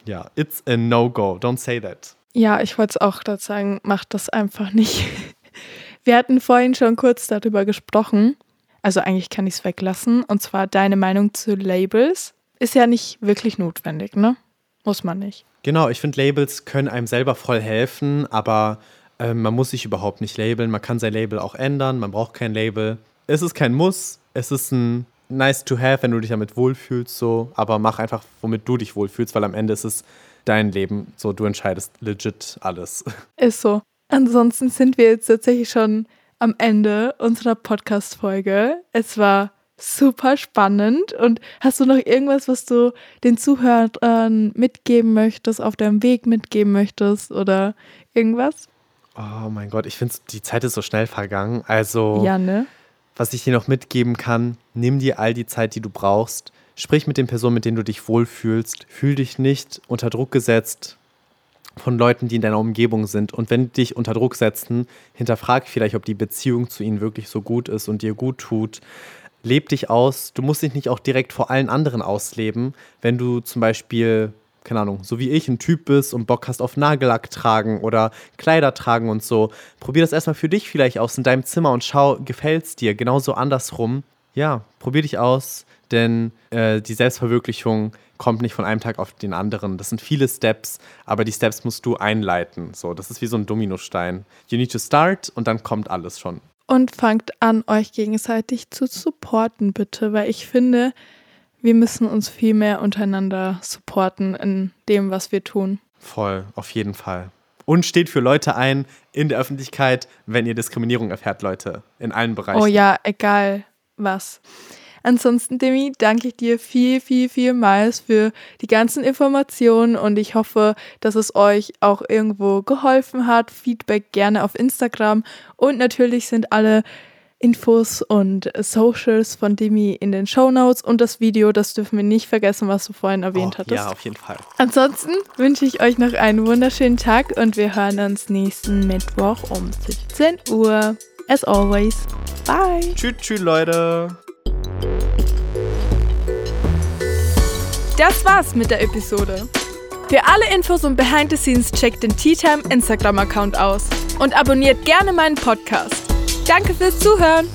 ja, 0.06 0.30
it's 0.36 0.64
a 0.68 0.76
no-go. 0.76 1.38
Don't 1.40 1.58
say 1.58 1.80
that. 1.80 2.16
Ja, 2.34 2.62
ich 2.62 2.78
wollte 2.78 2.92
es 2.92 2.98
auch 2.98 3.20
gerade 3.20 3.42
sagen, 3.42 3.80
macht 3.84 4.14
das 4.14 4.30
einfach 4.30 4.72
nicht. 4.74 5.06
Wir 6.04 6.16
hatten 6.18 6.42
vorhin 6.42 6.74
schon 6.74 6.96
kurz 6.96 7.28
darüber 7.28 7.66
gesprochen. 7.66 8.36
Also 8.82 9.02
eigentlich 9.02 9.30
kann 9.30 9.46
ich 9.46 9.56
es 9.56 9.66
weglassen. 9.66 10.24
Und 10.24 10.42
zwar 10.42 10.66
deine 10.68 10.96
Meinung 10.96 11.34
zu 11.34 11.56
Labels. 11.56 12.34
Ist 12.60 12.76
ja 12.76 12.88
nicht 12.88 13.18
wirklich 13.22 13.58
notwendig, 13.58 14.16
ne? 14.16 14.36
Muss 14.84 15.04
man 15.04 15.20
nicht. 15.20 15.46
Genau, 15.64 15.90
ich 15.90 16.00
finde, 16.00 16.22
Labels 16.22 16.66
können 16.66 16.88
einem 16.88 17.06
selber 17.06 17.36
voll 17.36 17.62
helfen, 17.62 18.26
aber 18.32 18.80
äh, 19.20 19.34
man 19.34 19.54
muss 19.54 19.72
sich 19.72 19.86
überhaupt 19.86 20.22
nicht 20.22 20.38
labeln. 20.38 20.72
Man 20.72 20.82
kann 20.82 20.98
sein 20.98 21.14
Label 21.14 21.38
auch 21.38 21.54
ändern, 21.54 22.00
man 22.00 22.12
braucht 22.12 22.34
kein 22.34 22.54
Label. 22.54 22.98
Es 23.28 23.44
ist 23.44 23.54
kein 23.54 23.74
Muss, 23.74 24.20
es 24.34 24.52
ist 24.52 24.72
ein 24.72 25.06
nice 25.30 25.64
to 25.64 25.78
have, 25.78 26.04
wenn 26.04 26.12
du 26.12 26.20
dich 26.20 26.32
damit 26.32 26.58
wohlfühlst, 26.58 27.16
so, 27.16 27.52
aber 27.54 27.80
mach 27.80 28.00
einfach, 28.00 28.24
womit 28.42 28.68
du 28.68 28.78
dich 28.78 28.96
wohlfühlst, 28.96 29.36
weil 29.36 29.44
am 29.44 29.54
Ende 29.54 29.74
ist 29.74 29.86
es 29.86 30.04
dein 30.46 30.72
Leben, 30.72 31.14
so 31.18 31.34
du 31.34 31.46
entscheidest 31.46 31.94
legit 32.00 32.58
alles. 32.62 33.04
Ist 33.38 33.62
so. 33.62 33.82
Ansonsten 34.10 34.70
sind 34.70 34.98
wir 34.98 35.06
jetzt 35.06 35.28
tatsächlich 35.28 35.70
schon 35.70 36.08
am 36.40 36.56
Ende 36.58 37.16
unserer 37.20 37.56
Podcast-Folge. 37.56 38.82
Es 38.92 39.18
war 39.18 39.52
super 39.78 40.38
spannend. 40.38 41.14
Und 41.14 41.40
hast 41.60 41.80
du 41.80 41.86
noch 41.86 41.96
irgendwas, 42.06 42.48
was 42.48 42.66
du 42.66 42.94
den 43.24 43.38
Zuhörern 43.38 44.52
mitgeben 44.56 45.14
möchtest, 45.14 45.62
auf 45.62 45.76
deinem 45.76 46.04
Weg 46.04 46.26
mitgeben 46.26 46.72
möchtest 46.72 47.32
oder 47.32 47.76
irgendwas? 48.14 48.68
Oh 49.16 49.50
mein 49.50 49.70
Gott, 49.70 49.86
ich 49.86 49.98
finde, 49.98 50.16
die 50.30 50.42
Zeit 50.42 50.64
ist 50.64 50.74
so 50.74 50.82
schnell 50.82 51.08
vergangen. 51.08 51.64
Also, 51.68 52.22
Ja, 52.24 52.38
ne? 52.38 52.66
was 53.16 53.34
ich 53.34 53.44
dir 53.44 53.54
noch 53.54 53.68
mitgeben 53.68 54.18
kann, 54.18 54.58
nimm 54.74 55.00
dir 55.00 55.20
all 55.20 55.34
die 55.34 55.46
Zeit, 55.46 55.76
die 55.76 55.82
du 55.82 55.90
brauchst. 55.90 56.52
Sprich 56.84 57.06
mit 57.06 57.18
den 57.18 57.28
Personen, 57.28 57.54
mit 57.54 57.66
denen 57.66 57.78
du 57.78 57.84
dich 57.84 58.08
wohlfühlst. 58.08 58.88
Fühl 58.90 59.14
dich 59.14 59.38
nicht 59.38 59.84
unter 59.88 60.10
Druck 60.10 60.32
gesetzt 60.32 60.98
von 61.78 61.96
Leuten, 62.00 62.28
die 62.28 62.38
in 62.38 62.42
deiner 62.42 62.58
Umgebung 62.58 63.06
sind. 63.06 63.36
Und 63.36 63.52
wenn 63.52 63.72
dich 63.72 63.96
unter 63.96 64.16
Druck 64.16 64.34
setzen, 64.34 64.88
hinterfrag 65.14 65.68
vielleicht, 65.68 65.94
ob 65.94 66.06
die 66.06 66.16
Beziehung 66.16 66.72
zu 66.72 66.82
ihnen 66.84 67.00
wirklich 67.00 67.30
so 67.30 67.44
gut 67.44 67.70
ist 67.70 67.88
und 67.88 68.02
dir 68.02 68.16
gut 68.16 68.40
tut. 68.40 68.82
Leb 69.44 69.70
dich 69.70 69.92
aus. 69.92 70.34
Du 70.34 70.42
musst 70.42 70.64
dich 70.64 70.74
nicht 70.74 70.90
auch 70.90 70.98
direkt 70.98 71.34
vor 71.34 71.52
allen 71.52 71.70
anderen 71.70 72.02
ausleben. 72.02 72.74
Wenn 73.00 73.20
du 73.20 73.42
zum 73.42 73.60
Beispiel, 73.60 74.34
keine 74.64 74.80
Ahnung, 74.80 75.04
so 75.04 75.20
wie 75.20 75.30
ich 75.30 75.48
ein 75.50 75.60
Typ 75.60 75.86
bist 75.86 76.16
und 76.16 76.26
Bock 76.26 76.48
hast 76.48 76.64
auf 76.64 76.78
Nagellack 76.78 77.30
tragen 77.30 77.82
oder 77.82 78.10
Kleider 78.38 78.74
tragen 78.74 79.12
und 79.12 79.22
so, 79.22 79.52
probier 79.80 80.02
das 80.02 80.14
erstmal 80.14 80.34
für 80.34 80.50
dich 80.50 80.68
vielleicht 80.68 80.98
aus 80.98 81.16
in 81.16 81.24
deinem 81.24 81.44
Zimmer 81.44 81.74
und 81.74 81.84
schau, 81.84 82.18
gefällt's 82.26 82.76
dir. 82.76 82.96
Genauso 82.96 83.36
andersrum. 83.36 84.02
Ja, 84.34 84.64
probier 84.80 85.04
dich 85.04 85.20
aus, 85.20 85.66
denn 85.92 86.32
äh, 86.50 86.82
die 86.82 86.94
Selbstverwirklichung 86.94 87.94
kommt 88.18 88.42
nicht 88.42 88.54
von 88.54 88.66
einem 88.66 88.80
Tag 88.80 89.00
auf 89.00 89.14
den 89.14 89.34
anderen. 89.34 89.78
Das 89.78 89.90
sind 89.90 90.02
viele 90.02 90.28
Steps, 90.28 90.78
aber 91.06 91.24
die 91.24 91.32
Steps 91.32 91.64
musst 91.64 91.86
du 91.86 91.98
einleiten. 91.98 92.74
So, 92.74 92.94
das 92.94 93.10
ist 93.10 93.22
wie 93.22 93.28
so 93.28 93.38
ein 93.38 93.46
Dominostein. 93.46 94.26
You 94.48 94.58
need 94.58 94.72
to 94.72 94.80
start 94.80 95.30
und 95.30 95.48
dann 95.48 95.64
kommt 95.64 95.90
alles 95.90 96.20
schon. 96.20 96.42
Und 96.68 96.96
fangt 96.96 97.32
an, 97.42 97.64
euch 97.68 97.92
gegenseitig 97.92 98.70
zu 98.70 98.86
supporten, 98.86 99.74
bitte, 99.74 100.14
weil 100.14 100.30
ich 100.30 100.48
finde, 100.48 100.94
wir 101.62 101.74
müssen 101.74 102.08
uns 102.08 102.30
viel 102.30 102.54
mehr 102.54 102.82
untereinander 102.82 103.60
supporten 103.62 104.36
in 104.36 104.72
dem, 104.88 105.12
was 105.12 105.32
wir 105.32 105.44
tun. 105.44 105.80
Voll, 106.00 106.46
auf 106.56 106.70
jeden 106.72 106.94
Fall. 106.94 107.30
Und 107.66 107.86
steht 107.86 108.10
für 108.10 108.20
Leute 108.20 108.56
ein 108.56 108.86
in 109.12 109.30
der 109.30 109.38
Öffentlichkeit, 109.40 110.08
wenn 110.26 110.46
ihr 110.46 110.56
Diskriminierung 110.56 111.12
erfährt, 111.12 111.42
Leute. 111.42 111.84
In 112.00 112.12
allen 112.12 112.36
Bereichen. 112.36 112.62
Oh 112.62 112.66
ja, 112.66 112.98
egal 113.04 113.64
was. 113.98 114.42
Ansonsten, 115.04 115.58
Demi, 115.58 115.92
danke 115.98 116.30
ich 116.30 116.36
dir 116.36 116.60
viel, 116.60 117.02
viel, 117.02 117.30
vielmals 117.30 118.02
für 118.02 118.32
die 118.62 118.68
ganzen 118.68 119.04
Informationen 119.04 119.96
und 119.96 120.18
ich 120.18 120.36
hoffe, 120.36 120.76
dass 121.00 121.16
es 121.16 121.36
euch 121.36 121.74
auch 121.80 122.02
irgendwo 122.08 122.62
geholfen 122.62 123.28
hat. 123.28 123.52
Feedback 123.52 124.12
gerne 124.12 124.44
auf 124.44 124.58
Instagram 124.58 125.24
und 125.56 125.78
natürlich 125.78 126.28
sind 126.28 126.52
alle 126.52 126.84
Infos 127.42 128.02
und 128.02 128.52
Socials 128.60 129.36
von 129.36 129.56
Demi 129.56 129.94
in 129.94 130.12
den 130.12 130.28
Show 130.28 130.52
Notes 130.52 130.82
und 130.82 131.02
das 131.02 131.20
Video, 131.20 131.52
das 131.52 131.74
dürfen 131.74 131.98
wir 131.98 132.04
nicht 132.04 132.28
vergessen, 132.28 132.68
was 132.68 132.86
du 132.86 132.94
vorhin 132.94 133.24
erwähnt 133.24 133.56
oh, 133.56 133.60
hattest. 133.60 133.76
Ja, 133.76 133.92
auf 133.92 134.02
jeden 134.02 134.16
Fall. 134.16 134.38
Ansonsten 134.58 135.12
wünsche 135.38 135.66
ich 135.66 135.82
euch 135.82 135.98
noch 135.98 136.14
einen 136.14 136.46
wunderschönen 136.46 136.98
Tag 136.98 137.38
und 137.38 137.58
wir 137.58 137.76
hören 137.76 138.00
uns 138.00 138.30
nächsten 138.30 138.88
Mittwoch 138.88 139.50
um 139.50 139.72
17 139.74 140.38
Uhr. 140.52 140.96
As 141.28 141.44
always, 141.44 141.96
bye! 142.46 142.94
Tschüss, 142.96 143.14
tschüss, 143.22 143.42
Leute. 143.42 144.16
Das 147.98 148.26
war's 148.26 148.56
mit 148.56 148.72
der 148.72 148.82
Episode. 148.82 149.48
Für 150.10 150.26
alle 150.28 150.54
Infos 150.54 150.84
und 150.84 150.96
Behind 150.96 151.30
the 151.30 151.38
Scenes 151.38 151.72
checkt 151.72 152.04
den 152.04 152.16
Tea 152.18 152.36
Time 152.36 152.64
Instagram-Account 152.70 153.58
aus 153.60 153.84
und 154.20 154.36
abonniert 154.36 154.84
gerne 154.86 155.14
meinen 155.14 155.36
Podcast. 155.36 156.04
Danke 156.48 156.74
fürs 156.74 157.00
Zuhören! 157.00 157.48